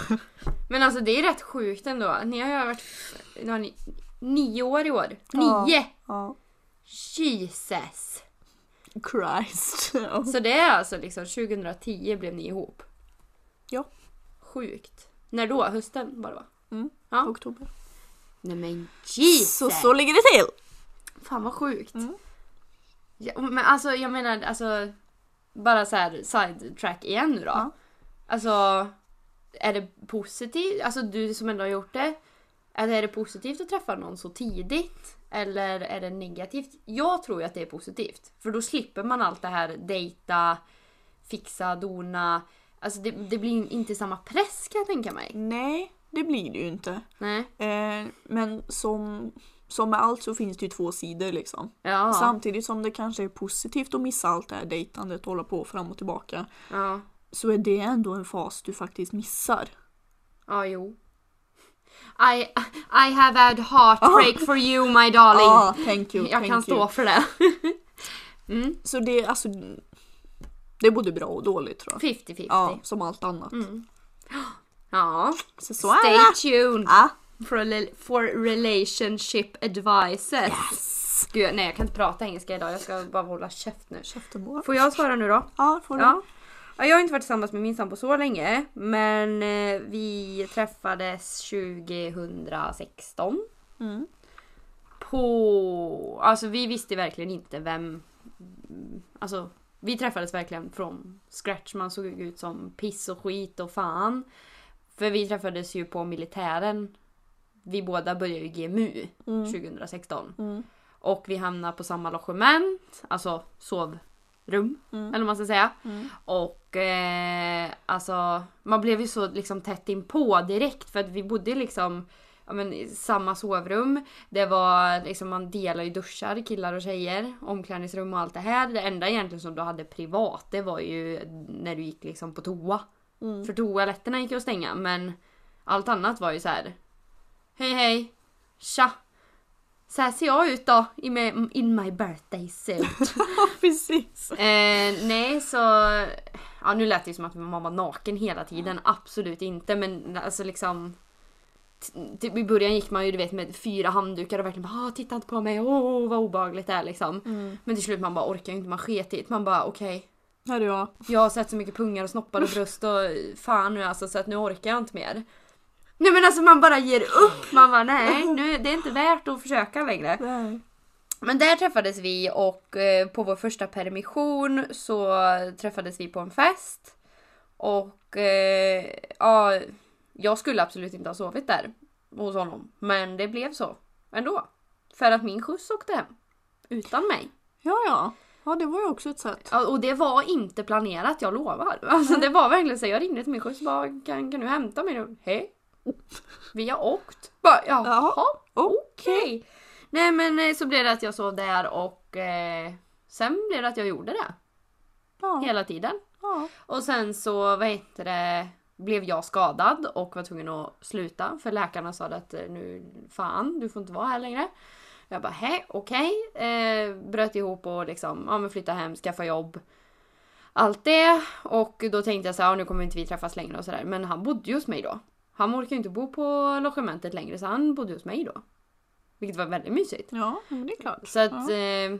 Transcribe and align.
Men 0.69 0.83
alltså 0.83 0.99
det 1.01 1.19
är 1.19 1.23
rätt 1.23 1.41
sjukt 1.41 1.87
ändå. 1.87 2.17
Ni 2.25 2.39
har 2.41 2.49
ju 2.49 2.65
varit 2.65 2.83
nu 3.43 3.51
har 3.51 3.59
ni, 3.59 3.73
nio 4.19 4.63
år 4.63 4.85
i 4.87 4.91
år. 4.91 5.17
Ja. 5.31 5.65
Nio! 5.65 5.85
Ja. 6.07 6.35
Jesus! 7.17 8.23
Christ. 9.11 9.91
Ja. 9.93 10.23
Så 10.31 10.39
det 10.39 10.51
är 10.51 10.71
alltså 10.71 10.97
liksom 10.97 11.25
2010 11.25 12.15
blev 12.15 12.33
ni 12.33 12.47
ihop. 12.47 12.83
Ja. 13.69 13.85
Sjukt. 14.39 15.07
När 15.29 15.47
då? 15.47 15.63
Hösten 15.63 16.21
bara 16.21 16.35
va? 16.35 16.43
Mm. 16.71 16.89
Ja. 17.09 17.25
Oktober. 17.25 17.67
Nej 18.41 18.55
men 18.55 18.87
Jesus! 19.05 19.57
Så, 19.57 19.69
så 19.69 19.93
ligger 19.93 20.13
det 20.13 20.37
till. 20.37 20.47
Fan 21.25 21.43
vad 21.43 21.53
sjukt. 21.53 21.95
Mm. 21.95 22.17
Ja, 23.17 23.41
men 23.41 23.65
alltså 23.65 23.91
jag 23.91 24.11
menar 24.11 24.41
alltså 24.41 24.93
bara 25.53 25.85
så 25.85 25.95
här 25.95 26.21
sidetrack 26.23 27.05
igen 27.05 27.31
nu 27.31 27.39
då. 27.39 27.45
Ja. 27.45 27.71
Alltså 28.27 28.87
är 29.53 29.73
det 29.73 30.07
positivt? 30.07 30.81
Alltså 30.81 31.01
du 31.01 31.33
som 31.33 31.49
ändå 31.49 31.63
har 31.63 31.69
gjort 31.69 31.93
det. 31.93 32.15
Är 32.73 32.87
det, 32.87 32.95
är 32.95 33.01
det 33.01 33.07
positivt 33.07 33.61
att 33.61 33.69
träffa 33.69 33.95
någon 33.95 34.17
så 34.17 34.29
tidigt? 34.29 35.15
Eller 35.29 35.79
är 35.79 36.01
det 36.01 36.09
negativt? 36.09 36.69
Jag 36.85 37.23
tror 37.23 37.39
ju 37.39 37.45
att 37.45 37.53
det 37.53 37.61
är 37.61 37.65
positivt. 37.65 38.31
För 38.39 38.51
då 38.51 38.61
slipper 38.61 39.03
man 39.03 39.21
allt 39.21 39.41
det 39.41 39.47
här 39.47 39.77
dejta, 39.77 40.57
fixa, 41.29 41.75
dona. 41.75 42.41
Alltså 42.79 43.01
det, 43.01 43.11
det 43.11 43.37
blir 43.37 43.73
inte 43.73 43.95
samma 43.95 44.17
press 44.17 44.67
kan 44.71 44.79
jag 44.79 44.87
tänka 44.87 45.11
mig. 45.11 45.31
Nej, 45.33 45.91
det 46.11 46.23
blir 46.23 46.51
det 46.51 46.59
ju 46.59 46.67
inte. 46.67 47.01
Nej. 47.17 47.39
Eh, 47.57 48.07
men 48.23 48.63
som, 48.67 49.31
som 49.67 49.89
med 49.89 50.01
allt 50.01 50.23
så 50.23 50.35
finns 50.35 50.57
det 50.57 50.65
ju 50.65 50.69
två 50.69 50.91
sidor 50.91 51.31
liksom. 51.31 51.71
Ja. 51.81 52.13
Samtidigt 52.13 52.65
som 52.65 52.83
det 52.83 52.91
kanske 52.91 53.23
är 53.23 53.27
positivt 53.27 53.93
att 53.93 54.01
missa 54.01 54.27
allt 54.27 54.49
det 54.49 54.55
här 54.55 54.65
dejtandet 54.65 55.21
och 55.21 55.27
hålla 55.27 55.43
på 55.43 55.65
fram 55.65 55.91
och 55.91 55.97
tillbaka. 55.97 56.45
Ja. 56.71 57.01
Så 57.31 57.51
är 57.51 57.57
det 57.57 57.79
ändå 57.79 58.13
en 58.13 58.25
fas 58.25 58.61
du 58.61 58.73
faktiskt 58.73 59.11
missar. 59.11 59.69
Ja, 60.47 60.65
jo. 60.65 60.95
I, 62.19 62.41
I 62.91 63.11
have 63.11 63.39
had 63.39 63.59
heartbreak 63.59 64.39
for 64.45 64.57
you 64.57 64.85
my 64.89 65.09
darling. 65.09 65.47
Ah, 65.47 65.73
thank 65.85 66.15
you, 66.15 66.23
jag 66.27 66.31
thank 66.39 66.47
kan 66.47 66.61
stå 66.63 66.75
you. 66.75 66.87
för 66.87 67.05
det. 67.05 67.23
mm. 68.53 68.75
Så 68.83 68.99
det 68.99 69.19
är 69.19 69.27
alltså... 69.27 69.49
Det 70.79 70.87
är 70.87 70.91
både 70.91 71.11
bra 71.11 71.25
och 71.25 71.43
dåligt 71.43 71.79
tror 71.79 71.97
jag. 72.01 72.11
50-50. 72.11 72.45
Ja, 72.49 72.79
som 72.83 73.01
allt 73.01 73.23
annat. 73.23 73.51
Mm. 73.51 73.85
Ja. 74.89 75.33
Så, 75.57 75.73
så 75.73 75.91
är 75.91 75.97
Stay 75.97 76.51
det. 76.51 76.59
tuned 76.61 76.87
Ja. 76.89 77.09
for, 77.47 77.95
for 78.03 78.23
relationship 78.23 79.63
advices. 79.63 80.49
Yes! 80.71 81.27
Gud, 81.33 81.55
nej 81.55 81.65
jag 81.65 81.75
kan 81.75 81.85
inte 81.85 81.95
prata 81.97 82.25
engelska 82.25 82.55
idag. 82.55 82.73
Jag 82.73 82.81
ska 82.81 83.03
bara 83.11 83.23
hålla 83.23 83.49
käft 83.49 83.89
nu. 83.89 83.99
Käften. 84.03 84.61
Får 84.65 84.75
jag 84.75 84.93
svara 84.93 85.15
nu 85.15 85.27
då? 85.27 85.45
Ja, 85.57 85.81
får 85.87 85.97
du. 85.97 86.01
Ja. 86.01 86.21
Ja, 86.77 86.85
jag 86.85 86.95
har 86.95 87.01
inte 87.01 87.11
varit 87.11 87.21
tillsammans 87.21 87.53
med 87.53 87.61
min 87.61 87.75
sambo 87.75 87.95
så 87.95 88.17
länge. 88.17 88.65
Men 88.73 89.43
eh, 89.43 89.81
vi 89.81 90.47
träffades 90.53 91.49
2016. 91.49 93.45
Mm. 93.79 94.07
På... 94.99 96.19
Alltså 96.21 96.47
vi 96.47 96.67
visste 96.67 96.95
verkligen 96.95 97.31
inte 97.31 97.59
vem... 97.59 98.03
Alltså 99.19 99.49
vi 99.79 99.97
träffades 99.97 100.33
verkligen 100.33 100.71
från 100.71 101.19
scratch. 101.29 101.73
Man 101.73 101.91
såg 101.91 102.05
ut 102.05 102.39
som 102.39 102.71
piss 102.77 103.09
och 103.09 103.19
skit 103.23 103.59
och 103.59 103.71
fan. 103.71 104.23
För 104.97 105.11
vi 105.11 105.27
träffades 105.27 105.75
ju 105.75 105.85
på 105.85 106.03
militären. 106.03 106.95
Vi 107.63 107.83
båda 107.83 108.15
började 108.15 108.45
ju 108.45 108.67
GMU 108.67 109.07
Mm. 109.27 109.45
2016. 109.51 110.33
Mm. 110.37 110.63
Och 110.99 111.25
vi 111.27 111.35
hamnade 111.35 111.77
på 111.77 111.83
samma 111.83 112.09
logement, 112.09 113.03
alltså 113.07 113.43
sovrum. 114.45 114.79
Mm. 114.91 115.07
Eller 115.07 115.19
vad 115.19 115.25
man 115.25 115.35
ska 115.35 115.45
säga. 115.45 115.71
Mm. 115.85 116.09
Och 116.25 116.75
eh, 116.75 117.71
alltså 117.85 118.43
man 118.63 118.81
blev 118.81 119.01
ju 119.01 119.07
så 119.07 119.27
liksom 119.27 119.61
tätt 119.61 119.89
inpå 119.89 120.41
direkt 120.41 120.89
för 120.89 120.99
att 120.99 121.09
vi 121.09 121.23
bodde 121.23 121.55
liksom 121.55 122.05
ja, 122.45 122.53
men, 122.53 122.73
i 122.73 122.87
samma 122.87 123.35
sovrum. 123.35 124.05
Det 124.29 124.45
var 124.45 125.05
liksom 125.05 125.29
man 125.29 125.51
delar 125.51 125.83
ju 125.83 125.89
duschar, 125.89 126.45
killar 126.45 126.73
och 126.73 126.81
tjejer, 126.81 127.33
omklädningsrum 127.41 128.13
och 128.13 128.19
allt 128.19 128.33
det 128.33 128.39
här. 128.39 128.67
Det 128.67 128.81
enda 128.81 129.09
egentligen 129.09 129.41
som 129.41 129.55
du 129.55 129.61
hade 129.61 129.83
privat 129.83 130.47
det 130.51 130.61
var 130.61 130.79
ju 130.79 131.19
när 131.49 131.75
du 131.75 131.81
gick 131.81 132.03
liksom 132.03 132.33
på 132.33 132.41
toa. 132.41 132.79
Mm. 133.21 133.45
För 133.45 133.53
toaletterna 133.53 134.19
gick 134.19 134.31
ju 134.31 134.37
att 134.37 134.43
stänga 134.43 134.75
men 134.75 135.11
allt 135.63 135.89
annat 135.89 136.21
var 136.21 136.31
ju 136.31 136.39
så 136.39 136.49
här. 136.49 136.73
Hej 137.57 137.73
hej! 137.73 138.11
Tja! 138.57 138.91
Så 139.95 140.01
här 140.01 140.11
ser 140.11 140.25
jag 140.25 140.49
ut 140.49 140.65
då 140.65 140.85
in 141.51 141.75
my 141.75 141.91
birthday 141.91 142.47
suit. 142.47 143.13
Precis. 143.61 144.31
Eh, 144.31 144.93
nej 145.07 145.41
så... 145.41 145.57
Ja 146.61 146.73
nu 146.75 146.85
lät 146.85 147.05
det 147.05 147.09
ju 147.11 147.15
som 147.15 147.25
att 147.25 147.35
man 147.35 147.63
var 147.63 147.71
naken 147.71 148.17
hela 148.17 148.43
tiden. 148.43 148.79
Absolut 148.83 149.41
inte 149.41 149.75
men 149.75 150.17
alltså 150.23 150.43
liksom... 150.43 150.93
Typ 152.19 152.37
I 152.37 152.43
början 152.43 152.73
gick 152.73 152.89
man 152.91 153.05
ju 153.05 153.11
du 153.11 153.17
vet 153.17 153.31
med 153.31 153.55
fyra 153.55 153.89
handdukar 153.89 154.39
och 154.39 154.45
verkligen 154.45 154.69
bara 154.69 154.87
"Ah, 154.87 154.91
titta 154.91 155.15
inte 155.15 155.27
på 155.27 155.41
mig, 155.41 155.59
åh 155.59 156.09
vad 156.09 156.19
obehagligt 156.19 156.67
det 156.67 156.73
är 156.73 156.83
liksom. 156.83 157.21
Mm. 157.25 157.57
Men 157.63 157.75
till 157.75 157.85
slut 157.85 157.99
man 157.99 158.13
bara 158.13 158.25
orkar 158.31 158.51
ju 158.53 158.57
inte, 158.57 158.69
man 158.69 158.79
sket 158.79 159.13
i. 159.13 159.25
Man 159.27 159.43
bara 159.43 159.63
okej. 159.63 160.07
Här 160.47 160.61
är 160.61 160.65
jag. 160.65 160.87
jag 161.07 161.19
har 161.19 161.29
sett 161.29 161.49
så 161.49 161.55
mycket 161.55 161.75
pungar 161.75 162.03
och 162.03 162.09
snoppar 162.09 162.41
och 162.41 162.49
bröst 162.49 162.83
och 162.83 162.99
fan 163.37 163.73
nu 163.73 163.83
alltså 163.83 164.07
så 164.07 164.19
att 164.19 164.27
nu 164.27 164.35
orkar 164.35 164.69
jag 164.69 164.77
inte 164.79 164.95
mer. 164.95 165.23
Nej 165.97 166.11
men 166.11 166.25
alltså 166.25 166.41
man 166.41 166.61
bara 166.61 166.79
ger 166.79 167.01
upp. 167.01 167.51
Man 167.51 167.71
bara 167.71 167.83
nej 167.83 168.25
nu, 168.35 168.57
det 168.57 168.69
är 168.69 168.73
inte 168.73 168.91
värt 168.91 169.27
att 169.27 169.41
försöka 169.41 169.83
längre. 169.83 170.17
Nej. 170.21 170.59
Men 171.19 171.39
där 171.39 171.55
träffades 171.55 171.97
vi 171.97 172.29
och 172.33 172.77
eh, 172.77 173.07
på 173.07 173.23
vår 173.23 173.35
första 173.35 173.67
permission 173.67 174.65
så 174.71 175.17
träffades 175.57 175.99
vi 175.99 176.07
på 176.07 176.19
en 176.19 176.31
fest. 176.31 176.95
Och 177.57 178.17
eh, 178.17 178.85
ja, 179.19 179.59
jag 180.13 180.37
skulle 180.37 180.63
absolut 180.63 180.93
inte 180.93 181.09
ha 181.09 181.13
sovit 181.13 181.47
där 181.47 181.73
hos 182.15 182.35
honom. 182.35 182.71
Men 182.79 183.17
det 183.17 183.27
blev 183.27 183.53
så 183.53 183.75
ändå. 184.11 184.47
För 184.93 185.11
att 185.11 185.23
min 185.23 185.41
skjuts 185.41 185.69
åkte 185.69 185.93
hem. 185.95 186.05
Utan 186.69 187.07
mig. 187.07 187.29
Ja, 187.61 187.77
ja. 187.87 188.13
Ja, 188.43 188.55
det 188.55 188.65
var 188.65 188.79
ju 188.79 188.85
också 188.87 189.09
ett 189.09 189.19
sätt. 189.19 189.49
Ja, 189.51 189.67
Och 189.67 189.79
det 189.79 189.93
var 189.93 190.29
inte 190.29 190.63
planerat, 190.63 191.21
jag 191.21 191.33
lovar. 191.33 191.79
Alltså 191.81 192.15
det 192.15 192.29
var 192.29 192.49
verkligen 192.49 192.79
så 192.79 192.85
jag 192.87 193.01
ringde 193.01 193.23
till 193.23 193.31
min 193.31 193.41
skjuts 193.41 193.59
och 193.59 193.65
bara 193.65 193.87
kan, 193.87 194.31
kan 194.31 194.39
du 194.39 194.47
hämta 194.47 194.83
mig 194.83 194.93
nu? 194.93 195.15
Hej. 195.21 195.54
Vi 196.53 196.69
har 196.69 196.83
åkt. 196.83 197.31
Bara, 197.41 197.65
jaha, 197.67 197.85
Jaha, 197.85 198.25
okej. 198.53 199.45
Nej 199.89 200.11
men 200.11 200.39
eh, 200.39 200.55
så 200.55 200.65
blev 200.65 200.83
det 200.83 200.91
att 200.91 201.03
jag 201.03 201.13
sov 201.13 201.35
där 201.35 201.69
och 201.73 202.17
eh, 202.17 202.73
sen 203.07 203.47
blev 203.49 203.61
det 203.61 203.67
att 203.67 203.77
jag 203.77 203.87
gjorde 203.87 204.11
det. 204.11 204.33
Ja. 205.21 205.41
Hela 205.45 205.63
tiden. 205.63 205.99
ja. 206.21 206.47
Och 206.65 206.83
sen 206.83 207.13
så 207.13 207.39
vad 207.55 207.67
heter 207.67 208.05
det, 208.05 208.47
blev 208.75 209.03
jag 209.03 209.25
skadad 209.25 209.85
och 209.95 210.15
var 210.15 210.23
tvungen 210.23 210.49
att 210.49 210.73
sluta 210.81 211.37
för 211.43 211.51
läkarna 211.51 211.93
sa 211.93 212.05
att 212.05 212.33
eh, 212.33 212.41
nu 212.49 212.85
fan 213.09 213.59
du 213.59 213.69
får 213.69 213.81
inte 213.81 213.93
vara 213.93 214.05
här 214.05 214.19
längre. 214.19 214.47
Jag 215.07 215.21
bara 215.21 215.33
hej 215.33 215.65
okej. 215.67 216.11
Eh, 216.35 216.95
bröt 216.95 217.35
ihop 217.35 217.67
och 217.67 217.85
liksom 217.85 218.25
ja, 218.27 218.37
men 218.37 218.49
flytta 218.49 218.73
hem, 218.73 218.95
skaffa 218.95 219.25
jobb. 219.25 219.59
Allt 220.53 220.83
det 220.83 221.21
och 221.43 221.83
då 221.91 222.01
tänkte 222.01 222.27
jag 222.27 222.35
så 222.35 222.43
här, 222.43 222.49
ja, 222.49 222.55
nu 222.55 222.65
kommer 222.65 222.83
inte 222.83 222.97
vi 222.97 223.05
träffas 223.07 223.35
längre 223.35 223.57
och 223.57 223.65
sådär. 223.65 223.83
Men 223.83 224.05
han 224.05 224.23
bodde 224.23 224.49
ju 224.49 224.53
hos 224.55 224.67
mig 224.67 224.81
då. 224.81 224.99
Han 225.35 225.55
orkar 225.55 225.69
ju 225.69 225.77
inte 225.77 225.89
bo 225.89 226.07
på 226.11 226.59
logementet 226.61 227.13
längre 227.13 227.37
så 227.37 227.45
han 227.45 227.75
bodde 227.75 227.93
hos 227.93 228.05
mig 228.05 228.23
då. 228.23 228.41
Vilket 229.19 229.37
var 229.37 229.45
väldigt 229.45 229.73
mysigt. 229.73 230.09
Ja, 230.11 230.41
men 230.49 230.67
det 230.67 230.73
är 230.73 230.81
klart. 230.81 231.07
Så 231.07 231.19
att... 231.19 231.31
ja. 231.31 231.55
Eh, 231.55 231.95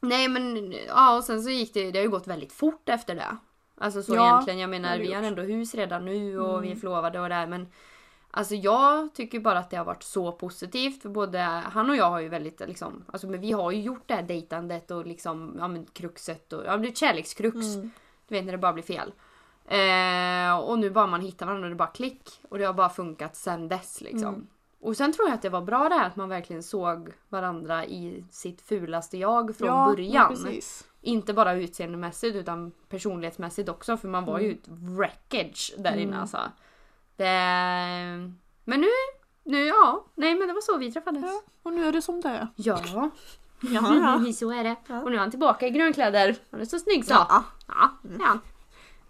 nej 0.00 0.28
men 0.28 0.74
ja 0.86 1.16
och 1.16 1.24
sen 1.24 1.42
så 1.42 1.50
gick 1.50 1.74
det, 1.74 1.90
det 1.90 1.98
har 1.98 2.04
ju 2.04 2.10
gått 2.10 2.26
väldigt 2.26 2.52
fort 2.52 2.88
efter 2.88 3.14
det. 3.14 3.36
Alltså 3.78 4.02
så 4.02 4.14
Ja, 4.14 4.26
egentligen, 4.26 4.58
jag 4.58 4.70
menar 4.70 4.98
vi 4.98 5.12
har 5.12 5.22
ändå 5.22 5.42
hus 5.42 5.74
redan 5.74 6.04
nu 6.04 6.38
och 6.38 6.50
Mm. 6.58 6.62
vi 6.62 6.70
är 6.70 6.76
förlovade 6.76 7.20
och 7.20 7.28
det 7.28 7.46
men 7.46 7.66
Alltså 8.34 8.54
jag 8.54 9.14
tycker 9.14 9.40
bara 9.40 9.58
att 9.58 9.70
det 9.70 9.76
har 9.76 9.84
varit 9.84 10.02
så 10.02 10.32
positivt 10.32 11.02
för 11.02 11.08
både 11.08 11.38
han 11.42 11.90
och 11.90 11.96
jag 11.96 12.10
har 12.10 12.20
ju 12.20 12.28
väldigt 12.28 12.60
liksom, 12.60 13.04
alltså 13.12 13.26
men 13.26 13.40
vi 13.40 13.52
har 13.52 13.70
ju 13.70 13.80
gjort 13.80 14.02
det 14.06 14.14
här 14.14 14.22
dejtandet 14.22 14.90
och 14.90 15.06
liksom, 15.06 15.56
ja 15.58 15.68
men 15.68 15.86
kruxet 15.86 16.52
och, 16.52 16.64
ja 16.66 16.70
men 16.70 16.82
det 16.82 16.88
är 16.88 16.94
kärlekskrux. 16.94 17.56
Mm. 17.74 17.90
Du 18.28 18.34
vet 18.34 18.44
när 18.44 18.52
det 18.52 18.58
bara 18.58 18.72
blir 18.72 18.84
fel. 18.84 19.12
Eh, 19.68 20.58
och 20.58 20.78
nu 20.78 20.90
bara 20.90 21.06
man 21.06 21.20
hittar 21.20 21.46
varandra 21.46 21.66
och 21.66 21.70
det 21.70 21.76
bara 21.76 21.88
klick. 21.88 22.30
Och 22.48 22.58
det 22.58 22.64
har 22.64 22.74
bara 22.74 22.88
funkat 22.88 23.36
sen 23.36 23.68
dess 23.68 24.00
liksom. 24.00 24.34
Mm. 24.34 24.46
Och 24.80 24.96
sen 24.96 25.12
tror 25.12 25.28
jag 25.28 25.34
att 25.34 25.42
det 25.42 25.48
var 25.48 25.60
bra 25.60 25.88
det 25.88 25.94
här 25.94 26.06
att 26.06 26.16
man 26.16 26.28
verkligen 26.28 26.62
såg 26.62 27.12
varandra 27.28 27.84
i 27.84 28.24
sitt 28.30 28.62
fulaste 28.62 29.18
jag 29.18 29.56
från 29.56 29.68
ja, 29.68 29.86
början. 29.96 30.36
Ja. 30.44 30.60
Inte 31.00 31.32
bara 31.34 31.52
utseendemässigt 31.54 32.36
utan 32.36 32.72
personlighetsmässigt 32.88 33.68
också 33.68 33.96
för 33.96 34.08
man 34.08 34.24
var 34.24 34.38
ju 34.38 34.52
ett 34.52 34.68
wreckage 34.68 35.74
där 35.78 35.92
inne 35.92 36.02
Mm. 36.02 36.20
alltså. 36.20 36.38
Det... 37.16 37.24
Men 38.64 38.80
nu, 38.80 38.88
nu 39.44 39.66
ja, 39.66 40.04
nej 40.14 40.34
men 40.34 40.48
det 40.48 40.54
var 40.54 40.60
så 40.60 40.78
vi 40.78 40.92
träffades. 40.92 41.22
Ja, 41.24 41.42
och 41.62 41.72
nu 41.72 41.86
är 41.86 41.92
det 41.92 42.02
som 42.02 42.20
det 42.20 42.28
är. 42.28 42.48
Ja, 42.56 42.80
Ja, 42.94 43.10
ja. 44.24 44.32
så 44.34 44.52
är 44.52 44.64
det. 44.64 44.76
Ja. 44.86 45.02
Och 45.02 45.10
nu 45.10 45.16
är 45.16 45.20
han 45.20 45.30
tillbaka 45.30 45.66
i 45.66 45.70
grönkläder. 45.70 46.36
Han 46.50 46.60
är 46.60 46.64
så 46.64 46.78
snygg 46.78 47.04
så. 47.04 47.12
ja. 47.12 47.44
Ja, 47.68 47.90
han. 48.20 48.40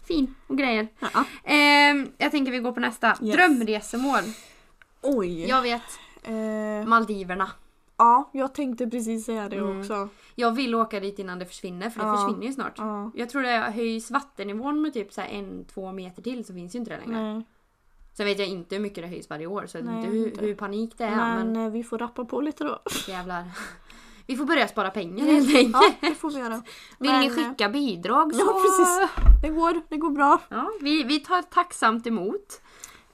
Fin 0.03 0.35
och 0.47 0.57
grejer. 0.57 0.87
ja. 1.13 1.25
Ehm, 1.43 2.11
jag 2.17 2.31
tänker 2.31 2.51
vi 2.51 2.59
går 2.59 2.71
på 2.71 2.79
nästa. 2.79 3.07
Yes. 3.21 3.35
Drömresemål. 3.35 4.21
Oj. 5.01 5.45
Jag 5.49 5.61
vet. 5.61 5.81
Eh, 6.23 6.87
Maldiverna. 6.87 7.49
ja, 7.97 8.29
jag 8.33 8.53
tänkte 8.53 8.87
precis 8.87 9.25
säga 9.25 9.49
det 9.49 9.55
Mm. 9.57 9.79
också. 9.79 10.09
Jag 10.35 10.51
vill 10.51 10.75
åka 10.75 10.99
dit 10.99 11.19
innan 11.19 11.39
det 11.39 11.45
försvinner 11.45 11.89
för 11.89 11.99
det 11.99 12.05
Ja. 12.07 12.17
försvinner 12.17 12.47
ju 12.47 12.53
snart. 12.53 12.73
Ja. 12.77 13.11
Jag 13.15 13.29
tror 13.29 13.41
det 13.41 13.57
höjs 13.57 14.11
vattennivån 14.11 14.81
med 14.81 14.93
typ 14.93 15.13
så 15.13 15.21
en, 15.21 15.65
två 15.65 15.91
meter 15.91 16.21
till 16.21 16.45
så 16.45 16.53
finns 16.53 16.75
ju 16.75 16.79
inte 16.79 16.91
det 16.91 17.05
längre. 17.07 17.33
Nej. 17.33 17.43
Sen 18.17 18.25
vet 18.25 18.39
jag 18.39 18.47
inte 18.47 18.75
hur 18.75 18.81
mycket 18.81 19.03
det 19.03 19.07
höjs 19.07 19.29
varje 19.29 19.47
år 19.47 19.65
så 19.67 19.77
jag 19.77 19.83
vet 19.83 19.93
inte 19.95 20.07
hur, 20.09 20.37
hur 20.47 20.55
panik 20.55 20.97
det 20.97 21.03
är 21.03 21.15
Men, 21.15 21.53
men, 21.53 21.65
eh, 21.65 21.71
vi 21.71 21.83
får 21.83 21.97
rappa 21.97 22.25
på 22.25 22.41
lite 22.41 22.63
då. 22.63 22.79
jävlar. 23.07 23.43
Vi 24.27 24.35
får 24.35 24.45
börja 24.45 24.67
spara 24.67 24.89
pengar 24.89 25.25
helt 25.25 25.55
enkelt. 25.55 25.75
Ja, 26.01 26.07
det 26.09 26.15
får 26.15 26.31
vi 26.31 26.39
göra. 26.39 26.61
Vill 26.99 27.11
men, 27.11 27.19
ni 27.19 27.25
eh, 27.25 27.33
skicka 27.33 27.69
bidrag 27.69 28.35
så... 28.35 28.39
Ja, 28.39 28.61
precis. 28.61 29.09
Det 29.41 29.49
går, 29.49 29.81
det 29.89 29.97
går 29.97 30.09
bra. 30.09 30.39
Ja, 30.49 30.71
vi, 30.81 31.03
vi 31.03 31.19
tar 31.19 31.41
tacksamt 31.41 32.07
emot. 32.07 32.61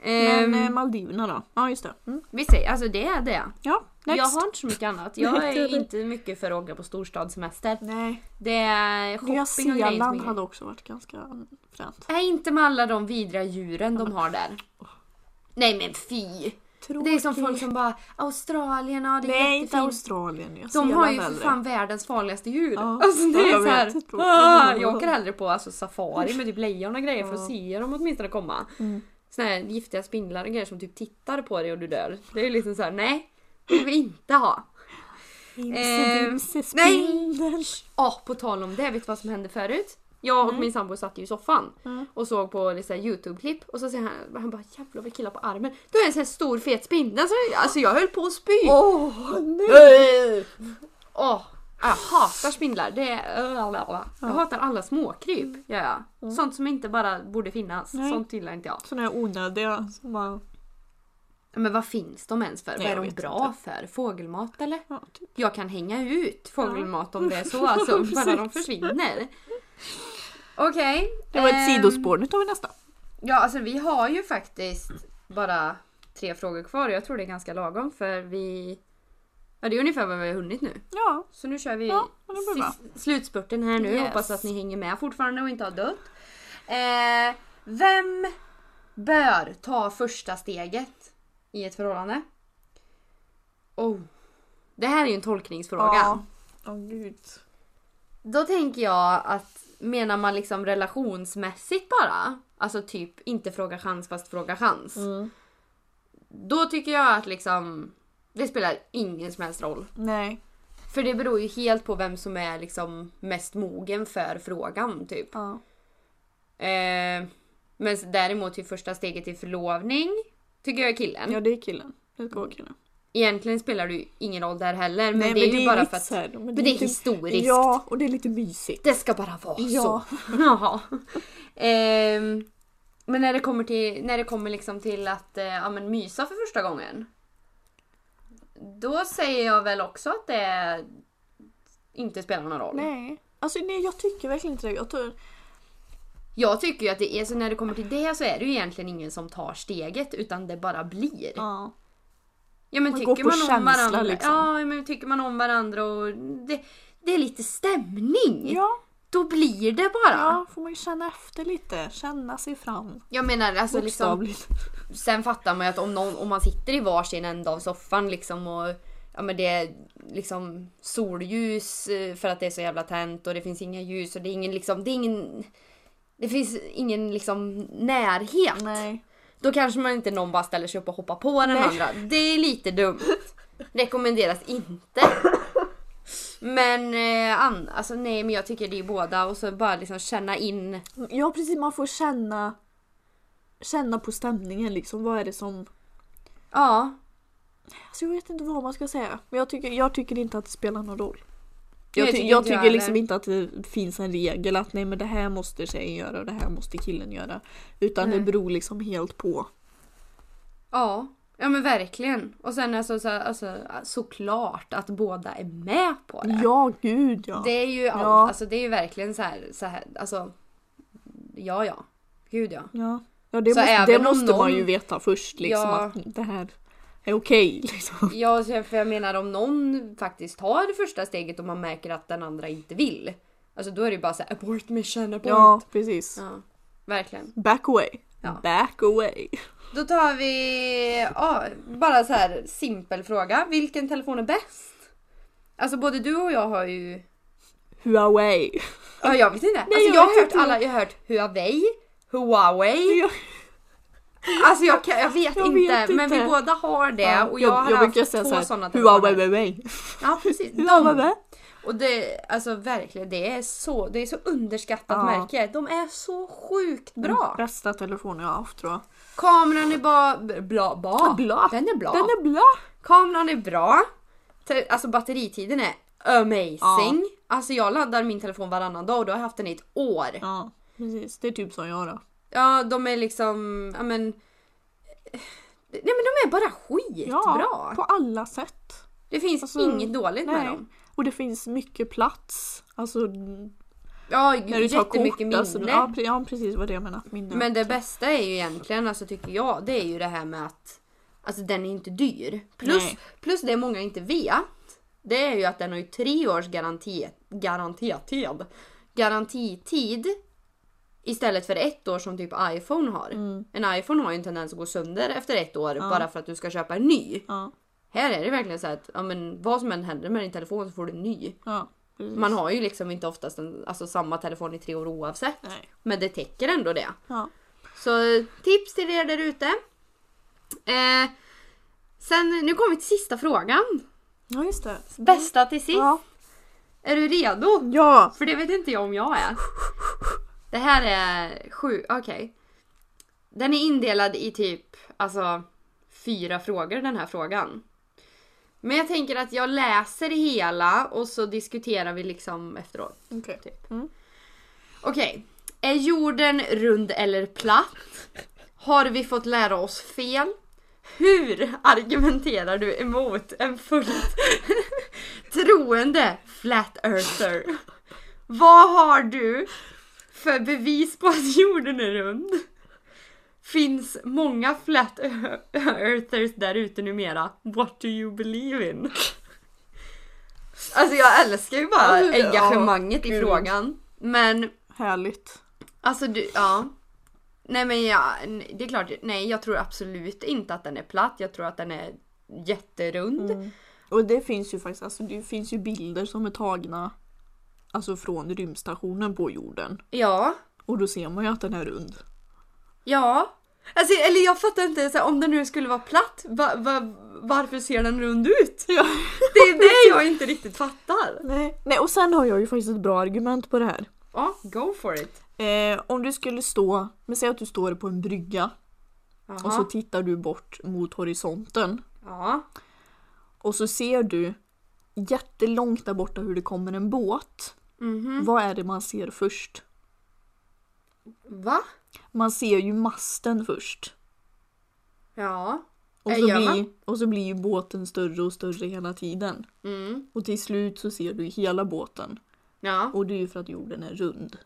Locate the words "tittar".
30.94-31.42, 419.64-420.02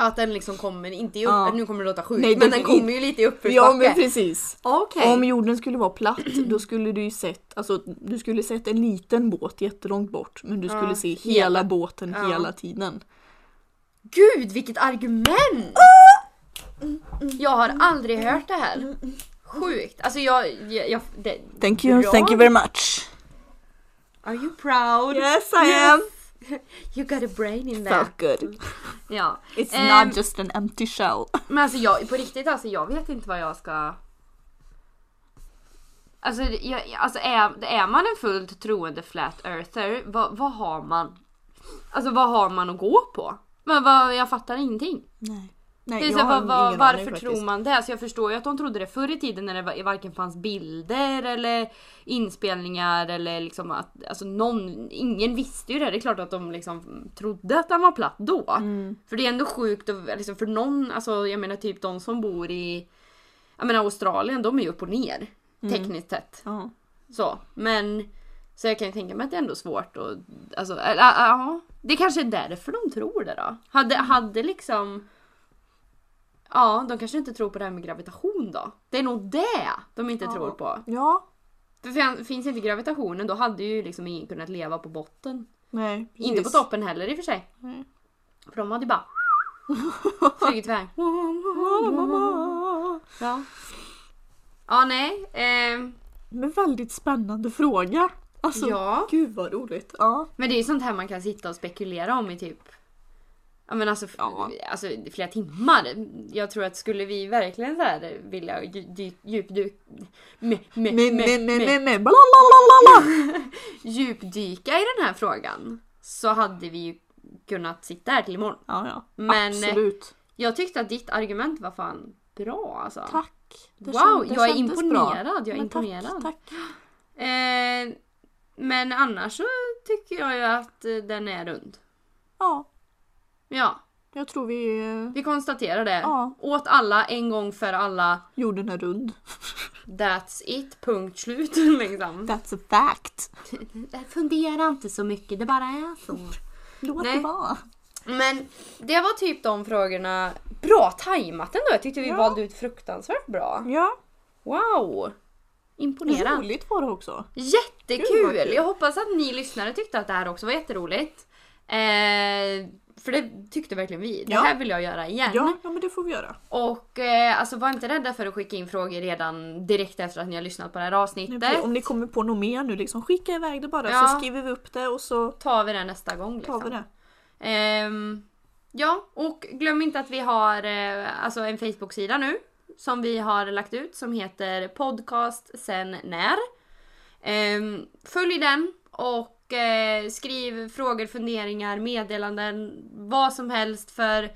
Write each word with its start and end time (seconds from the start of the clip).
Att 0.00 0.16
den 0.16 0.32
liksom 0.32 0.56
kommer, 0.56 0.90
inte 0.90 1.18
i 1.18 1.26
upp, 1.26 1.30
Ja. 1.30 1.52
nu 1.54 1.66
kommer 1.66 1.84
det 1.84 1.90
låta 1.90 2.02
sjukt, 2.02 2.20
Nej, 2.20 2.36
men 2.36 2.50
den- 2.50 2.62
kommer 2.62 2.92
ju 2.92 3.00
lite 3.00 3.20
i 3.20 3.24
Ja 3.24 3.28
uppförsbacke. 3.30 3.76
men 3.76 3.94
precis. 3.94 4.56
Okej. 4.62 5.12
Om 5.14 5.24
jorden 5.24 5.56
skulle 5.56 5.78
vara 5.78 5.90
platt 5.90 6.18
då 6.46 6.58
skulle 6.58 6.92
du 6.92 7.02
ju 7.02 7.10
sett, 7.10 7.52
alltså 7.56 7.82
du 7.86 8.18
skulle 8.18 8.42
sett 8.42 8.68
en 8.68 8.80
liten 8.80 9.30
båt 9.30 9.60
jättelångt 9.60 10.10
bort 10.10 10.40
men 10.44 10.60
du 10.60 10.68
skulle 10.68 10.88
Ja, 10.88 10.94
se 10.94 11.08
hela. 11.14 11.44
hela, 11.44 11.64
båten 11.64 12.16
Ja. 12.22 12.28
hela 12.28 12.52
tiden. 12.52 13.00
Gud 14.02 14.52
vilket 14.52 14.78
argument! 14.78 15.78
Jag 17.38 17.50
har 17.50 17.76
aldrig 17.80 18.18
hört 18.18 18.48
det 18.48 18.54
här. 18.54 18.94
Sjukt. 19.44 20.00
Alltså 20.00 20.18
jag... 20.18 20.52
jag, 20.72 20.90
jag 20.90 21.00
det, 21.18 21.38
Thank 21.60 21.84
you, 21.84 22.02
Bra. 22.02 22.10
thank 22.10 22.30
you 22.30 22.38
very 22.38 22.50
much. 22.50 23.08
Are 24.22 24.34
you 24.34 24.50
proud? 24.56 25.16
Yes 25.16 25.50
I 25.52 25.72
am! 25.72 26.00
You 26.94 27.06
got 27.06 27.22
a 27.22 27.28
brain 27.36 27.68
in 27.68 27.84
there. 27.84 28.04
Felt 28.04 28.18
good. 28.40 28.56
Ja. 29.10 29.38
It's 29.56 29.74
Ehm. 29.74 30.06
not 30.06 30.16
just 30.16 30.38
an 30.38 30.50
empty 30.54 30.86
shell. 30.86 31.24
Men 31.48 31.58
alltså 31.64 31.78
jag, 31.78 32.08
på 32.08 32.14
riktigt 32.14 32.48
alltså 32.48 32.68
jag 32.68 32.86
vet 32.86 33.08
inte 33.08 33.28
vad 33.28 33.40
jag 33.40 33.56
ska... 33.56 33.94
Alltså, 36.20 36.42
jag, 36.42 36.82
alltså 36.98 37.18
är, 37.18 37.64
är 37.64 37.86
man 37.86 38.00
en 38.00 38.20
fullt 38.20 38.60
troende 38.60 39.02
flat 39.02 39.40
earther, 39.44 40.02
vad, 40.06 40.36
vad 40.36 40.52
har 40.52 40.82
man? 40.82 41.18
Alltså 41.90 42.10
vad 42.10 42.28
har 42.30 42.50
man 42.50 42.70
att 42.70 42.78
gå 42.78 43.00
på? 43.14 43.38
Men 43.64 43.82
vad, 43.84 44.14
jag 44.16 44.30
fattar 44.30 44.56
ingenting. 44.56 45.04
Nej. 45.18 45.52
Nej, 45.88 46.00
Det 46.02 46.08
är 46.08 46.18
så, 46.18 46.24
vad, 46.26 46.36
ingen 46.68 46.78
varför 46.78 47.06
aning 47.06 47.20
tror 47.20 47.44
man 47.44 47.62
det? 47.62 47.76
Alltså 47.76 47.92
jag 47.92 48.00
förstår 48.00 48.30
ju 48.30 48.36
att 48.36 48.44
de 48.44 48.56
trodde 48.58 48.78
det 48.78 48.86
förr 48.86 49.10
i 49.10 49.20
tiden 49.20 49.46
när 49.46 49.54
det 49.54 49.62
var- 49.62 49.82
varken 49.82 50.12
fanns 50.12 50.36
bilder 50.36 51.22
eller 51.22 51.72
inspelningar 52.04 53.08
eller 53.08 53.40
liksom 53.40 53.70
att 53.70 54.04
alltså 54.08 54.24
någon, 54.24 54.88
ingen 54.90 55.34
visste 55.34 55.72
ju 55.72 55.78
det. 55.78 55.90
Det 55.90 55.96
är 55.96 56.00
klart 56.00 56.18
att 56.18 56.30
de 56.30 56.52
liksom 56.52 57.08
trodde 57.14 57.58
att 57.58 57.68
den 57.68 57.80
var 57.80 57.92
platt 57.92 58.14
då. 58.18 58.44
Mm. 58.56 58.96
För 59.06 59.16
det 59.16 59.24
är 59.26 59.28
ändå 59.28 59.44
sjukt 59.44 59.88
och, 59.88 59.94
liksom 60.16 60.36
för 60.36 60.46
någon, 60.46 60.90
alltså 60.90 61.26
jag 61.26 61.40
menar 61.40 61.56
typ 61.56 61.82
de 61.82 62.00
som 62.00 62.20
bor 62.20 62.50
i 62.50 62.88
jag 63.56 63.66
menar 63.66 63.80
Australien, 63.80 64.42
de 64.42 64.58
är 64.58 64.62
ju 64.62 64.68
upp 64.68 64.82
och 64.82 64.88
ner 64.88 65.26
tekniskt 65.60 66.10
sett. 66.10 66.42
Ja. 66.44 66.70
Så, 67.10 67.38
men 67.54 68.08
så 68.56 68.66
jag 68.66 68.78
kan 68.78 68.86
ju 68.86 68.92
tänka 68.92 69.14
mig 69.14 69.24
att 69.24 69.30
det 69.30 69.36
är 69.36 69.42
ändå 69.42 69.54
svårt 69.54 69.96
och 69.96 70.16
alltså, 70.56 70.78
ja, 70.96 71.60
det 71.82 71.96
kanske 71.96 72.20
är 72.20 72.24
därför 72.24 72.72
de 72.72 72.90
tror 72.94 73.24
det 73.24 73.34
då. 73.36 73.56
Hade, 73.68 73.96
hade 73.96 74.42
liksom 74.42 75.08
Ja, 76.54 76.86
de 76.88 76.98
kanske 76.98 77.18
inte 77.18 77.32
tror 77.32 77.50
på 77.50 77.58
det 77.58 77.64
här 77.64 77.72
med 77.72 77.82
gravitation 77.84 78.50
då. 78.52 78.72
Det 78.90 78.98
är 78.98 79.02
nog 79.02 79.30
det 79.30 79.44
de 79.94 80.10
inte 80.10 80.24
Ja. 80.24 80.32
tror 80.32 80.50
på. 80.50 80.78
Ja. 80.86 81.24
För 81.82 81.90
fin- 81.90 82.24
finns 82.24 82.46
inte 82.46 82.60
gravitationen 82.60 83.26
då 83.26 83.34
hade 83.34 83.64
ju 83.64 83.82
liksom 83.82 84.06
ingen 84.06 84.26
kunnat 84.26 84.48
leva 84.48 84.78
på 84.78 84.88
botten. 84.88 85.46
Nej. 85.70 86.12
Inte 86.14 86.36
på 86.36 86.44
precis. 86.44 86.52
toppen 86.52 86.82
heller 86.82 87.06
i 87.08 87.12
och 87.12 87.16
för 87.16 87.22
sig. 87.22 87.48
Nej. 87.58 87.84
För 88.50 88.56
de 88.56 88.70
hade 88.70 88.84
ju 88.84 88.88
bara 88.88 89.04
flugit 90.38 90.64
iväg. 90.66 90.88
Ja. 93.20 93.42
Ja, 94.66 94.84
nej. 94.84 95.24
Eh, 95.32 95.88
Men 96.30 96.50
väldigt 96.50 96.92
spännande 96.92 97.50
fråga. 97.50 98.08
Alltså, 98.40 98.68
ja. 98.68 99.06
gud 99.10 99.34
vad 99.34 99.52
roligt. 99.52 99.94
Ja. 99.98 100.28
Men 100.36 100.48
det 100.48 100.54
är 100.54 100.56
ju 100.58 100.64
sånt 100.64 100.82
här 100.82 100.94
man 100.94 101.08
kan 101.08 101.22
sitta 101.22 101.48
och 101.48 101.56
spekulera 101.56 102.18
om 102.18 102.30
i 102.30 102.38
typ 102.38 102.58
Ja 103.68 103.74
men 103.74 103.88
alltså, 103.88 104.06
Ja. 104.18 104.50
alltså 104.70 104.86
flera 105.12 105.28
timmar. 105.28 105.86
Jag 106.32 106.50
tror 106.50 106.64
att 106.64 106.76
skulle 106.76 107.04
vi 107.04 107.26
verkligen 107.26 107.76
så 107.76 107.82
här 107.82 108.20
vilja 108.24 108.62
dju- 108.62 108.94
dy- 108.94 109.12
djupdyk... 109.22 109.80
Me, 110.38 110.58
me, 110.74 110.92
Men, 110.92 110.94
me, 110.96 111.12
men, 111.12 111.46
men, 111.46 111.46
me, 111.46 111.58
men, 111.66 111.84
men, 111.84 112.04
blablabla. 112.04 113.42
djupdyka 113.82 114.70
i 114.78 114.84
den 114.96 115.06
här 115.06 115.12
frågan 115.12 115.80
så 116.02 116.28
hade 116.28 116.68
vi 116.68 116.78
ju 116.78 116.94
kunnat 117.48 117.84
sitta 117.84 118.12
här 118.12 118.22
till 118.22 118.34
imorgon. 118.34 118.58
Ja, 118.66 118.86
ja. 118.88 119.04
Men- 119.16 119.48
Absolut. 119.48 120.14
Jag 120.36 120.56
tyckte 120.56 120.80
att 120.80 120.88
ditt 120.88 121.10
argument 121.10 121.60
var 121.60 121.70
fan 121.70 122.14
bra 122.36 122.80
alltså. 122.84 123.04
Tack. 123.10 123.32
Det 123.78 123.90
Wow, 123.90 124.26
jag 124.34 124.48
är 124.50 124.56
imponerad, 124.56 125.26
bra. 125.26 125.34
jag 125.38 125.48
är 125.48 125.52
Men 125.52 125.62
imponerad. 125.62 126.22
Tack, 126.22 126.22
tack. 126.22 126.52
Eh, 127.22 127.88
men 128.56 128.92
annars 128.92 129.32
så 129.36 129.44
tycker 129.86 130.18
jag 130.24 130.36
ju 130.36 130.42
att 130.42 130.84
eh, 130.84 130.96
den 130.96 131.28
är 131.28 131.44
rund. 131.44 131.76
Ja, 132.38 132.64
Ja, 133.48 133.80
jag 134.14 134.28
tror 134.28 134.46
vi... 134.46 134.80
eh, 134.80 135.12
vi 135.14 135.22
konstaterar 135.22 135.84
det. 135.84 136.00
Ja. 136.00 136.34
Åt 136.40 136.66
alla, 136.66 137.04
en 137.04 137.30
gång 137.30 137.52
för 137.52 137.72
alla. 137.72 138.20
Jorden 138.34 138.68
är 138.68 138.78
rund. 138.78 139.12
That's 139.86 140.42
it, 140.46 140.80
punkt 140.80 141.18
slut 141.18 141.56
liksom. 141.78 142.26
That's 142.28 142.54
a 142.54 142.58
fact. 142.70 143.30
Fundera 144.08 144.68
inte 144.68 144.88
så 144.88 145.04
mycket, 145.04 145.38
det 145.38 145.46
bara 145.46 145.64
är 145.64 146.06
så. 146.06 146.18
Låt 146.80 147.04
Nej. 147.04 147.16
det 147.16 147.22
vara. 147.22 147.56
Men 148.04 148.48
det 148.78 149.00
var 149.00 149.16
typ 149.18 149.42
de 149.42 149.64
frågorna. 149.64 150.30
Bra 150.62 150.90
tajmat 150.98 151.54
ändå, 151.54 151.66
jag 151.70 151.82
tyckte 151.82 152.00
vi 152.00 152.08
Ja. 152.08 152.16
valde 152.16 152.42
ut 152.42 152.54
fruktansvärt 152.54 153.26
bra. 153.26 153.64
Ja, 153.66 153.96
Wow! 154.42 155.12
Imponerad. 155.76 156.38
roligt 156.38 156.70
var 156.70 156.80
det 156.82 156.90
också. 156.90 157.24
Jättekul! 157.34 158.06
kul. 158.30 158.52
Jag 158.54 158.62
hoppas 158.64 158.96
att 158.96 159.16
ni 159.16 159.32
lyssnare 159.32 159.72
tyckte 159.72 159.98
att 159.98 160.06
det 160.06 160.12
här 160.12 160.28
också 160.28 160.46
var 160.46 160.52
jätteroligt. 160.52 161.26
Eh, 161.68 161.76
för 163.04 163.12
det 163.12 163.30
tyckte 163.50 163.74
verkligen 163.74 164.00
vi. 164.02 164.24
Det 164.26 164.32
Ja. 164.32 164.40
här 164.40 164.54
vill 164.58 164.68
jag 164.68 164.82
göra 164.82 165.08
igen. 165.08 165.30
Ja, 165.34 165.56
ja 165.62 165.70
men 165.70 165.80
det 165.80 165.90
får 165.90 166.04
vi 166.04 166.10
göra. 166.12 166.36
Och 166.48 166.98
eh, 166.98 167.40
alltså 167.40 167.56
var 167.56 167.68
inte 167.68 167.88
rädda 167.88 168.12
för 168.14 168.26
att 168.26 168.34
skicka 168.34 168.56
in 168.56 168.68
frågor 168.68 169.00
redan 169.00 169.66
direkt 169.66 170.00
efter 170.00 170.20
att 170.20 170.28
ni 170.28 170.34
har 170.34 170.42
lyssnat 170.42 170.72
på 170.72 170.78
det 170.78 170.84
här 170.84 170.92
avsnittet. 170.92 171.64
Om 171.64 171.72
ni 171.72 171.80
kommer 171.82 172.06
på 172.06 172.22
något 172.22 172.38
mer 172.38 172.62
nu, 172.62 172.76
liksom, 172.76 173.02
skicka 173.02 173.32
iväg 173.32 173.62
det 173.62 173.68
bara 173.68 173.90
Ja. 173.90 174.06
så 174.08 174.18
skriver 174.18 174.42
vi 174.42 174.50
upp 174.50 174.72
det 174.72 174.88
och 174.88 175.00
så 175.00 175.30
tar 175.32 175.64
vi 175.64 175.72
det 175.72 175.84
nästa 175.84 176.16
gång. 176.16 176.40
tar 176.40 176.54
Liksom. 176.54 176.70
vi 176.70 176.76
det. 176.76 176.84
Ehm, 177.50 178.22
ja, 178.72 179.06
och 179.14 179.46
glöm 179.52 179.82
inte 179.82 180.00
att 180.00 180.10
vi 180.10 180.18
har 180.18 180.62
eh, 180.62 181.24
alltså 181.24 181.40
en 181.40 181.58
Facebook-sida 181.58 182.18
nu 182.18 182.38
som 182.78 183.02
vi 183.02 183.18
har 183.18 183.46
lagt 183.46 183.74
ut 183.74 183.94
som 183.96 184.12
heter 184.12 184.68
podcast 184.68 185.58
sen 185.58 185.96
när. 186.04 186.36
Ehm, 187.22 187.86
följ 188.04 188.38
den 188.38 188.72
och 188.90 189.37
eh, 189.52 190.10
skriv 190.10 190.68
frågor, 190.68 191.06
funderingar, 191.06 191.78
meddelanden, 191.78 192.84
vad 192.92 193.32
som 193.32 193.50
helst 193.50 193.90
för 193.90 194.30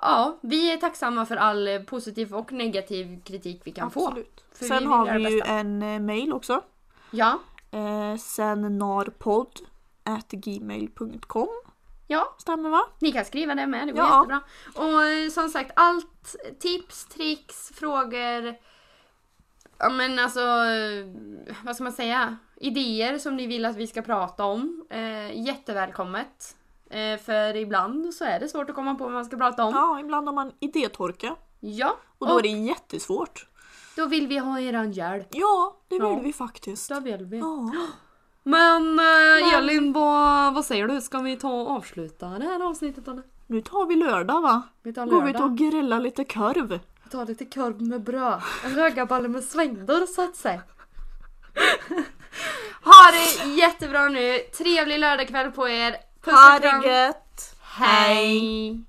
Ja, 0.00 0.38
vi 0.40 0.72
är 0.72 0.76
tacksamma 0.76 1.26
för 1.26 1.36
all 1.36 1.84
positiv 1.86 2.34
och 2.34 2.52
negativ 2.52 3.22
kritik 3.24 3.60
vi 3.64 3.72
kan 3.72 3.90
få. 3.90 4.06
Absolut. 4.06 4.44
Vi 4.58 4.68
Sen 4.68 4.78
vill 4.78 4.86
har 4.86 5.18
vi 5.18 5.30
ju 5.30 5.40
en 5.40 5.82
eh, 5.82 6.00
mail 6.00 6.32
också. 6.32 6.60
Ja, 7.10 7.38
Eh, 7.72 8.16
gmail.com 10.30 11.48
ja, 12.06 12.34
Stämmer 12.38 12.70
va? 12.70 12.80
Ni 12.98 13.12
kan 13.12 13.24
skriva 13.24 13.54
det 13.54 13.66
med, 13.66 13.88
det 13.88 13.92
går 13.92 14.00
Ja. 14.04 14.16
jättebra. 14.16 14.40
Och 14.74 15.02
eh, 15.02 15.28
som 15.30 15.48
sagt, 15.48 15.72
allt 15.76 16.36
tips, 16.60 17.04
tricks, 17.06 17.72
frågor. 17.74 18.54
Ja 19.82 19.90
men 19.90 20.18
alltså, 20.18 20.40
eh, 20.40 21.06
vad 21.64 21.74
ska 21.74 21.84
man 21.84 21.92
säga? 21.92 22.36
Idéer 22.56 23.18
som 23.18 23.36
ni 23.36 23.46
vill 23.46 23.64
att 23.64 23.76
vi 23.76 23.86
ska 23.86 24.02
prata 24.02 24.44
om. 24.44 24.84
Eh, 24.90 25.40
jättevälkommet. 25.46 26.56
Eh, 26.90 27.18
för 27.20 27.56
ibland 27.56 28.14
så 28.14 28.24
är 28.24 28.40
det 28.40 28.48
svårt 28.48 28.70
att 28.70 28.76
komma 28.76 28.94
på 28.94 29.04
vad 29.04 29.12
man 29.12 29.24
ska 29.24 29.36
prata 29.36 29.64
om. 29.64 29.72
Ja, 29.74 30.00
ibland 30.00 30.28
har 30.28 30.34
man 30.34 30.52
idétorka. 30.60 31.36
Ja, 31.60 31.96
Och 32.18 32.28
då 32.28 32.38
är 32.38 32.42
det 32.42 32.48
jättesvårt. 32.48 33.46
då 33.96 34.06
vill 34.06 34.26
vi 34.26 34.38
ha 34.38 34.60
eran 34.60 34.92
hjälp. 34.92 35.28
Ja, 35.30 35.76
det 35.88 35.94
vill 35.94 36.02
Ja. 36.08 36.20
vi 36.24 36.32
faktiskt. 36.32 36.88
Det 36.88 37.00
vill 37.00 37.24
vi. 37.24 37.38
Ja. 37.38 37.72
Men, 38.42 38.98
eh, 38.98 39.54
Elin, 39.54 39.92
vad, 39.92 40.54
vad 40.54 40.64
säger 40.64 40.88
du? 40.88 41.00
Ska 41.00 41.18
vi 41.18 41.36
ta 41.36 41.48
och 41.52 41.70
avsluta 41.70 42.26
det 42.28 42.44
här 42.44 42.68
avsnittet 42.70 43.08
eller? 43.08 43.22
Nu 43.46 43.60
tar 43.60 43.86
vi 43.86 43.96
lördag 43.96 44.40
va? 44.42 44.62
Vi 44.82 44.92
tar 44.92 45.06
Går 45.06 45.20
vi 45.22 45.32
lördag. 45.32 45.34
ut 45.34 45.40
och 45.50 45.56
grillar 45.58 46.00
lite 46.00 46.24
korv. 46.24 46.78
Tar 47.10 47.26
lite 47.26 47.44
korv 47.44 47.82
med 47.82 48.02
bröd. 48.02 48.40
En 48.64 48.74
rögaballe 48.74 49.28
med 49.28 49.44
svängdörr 49.44 50.06
så 50.06 50.24
att 50.24 50.36
säga. 50.36 50.62
ha 52.82 53.10
det 53.12 53.50
jättebra 53.50 54.08
nu. 54.08 54.38
Trevlig 54.38 54.98
lördagkväll 54.98 55.50
på 55.50 55.68
er. 55.68 55.96
Puss 56.24 56.34
Ha 56.34 56.56
och 56.56 56.62
kram. 56.62 56.80
det 56.82 56.88
gött! 56.88 57.56
Hej! 57.60 58.84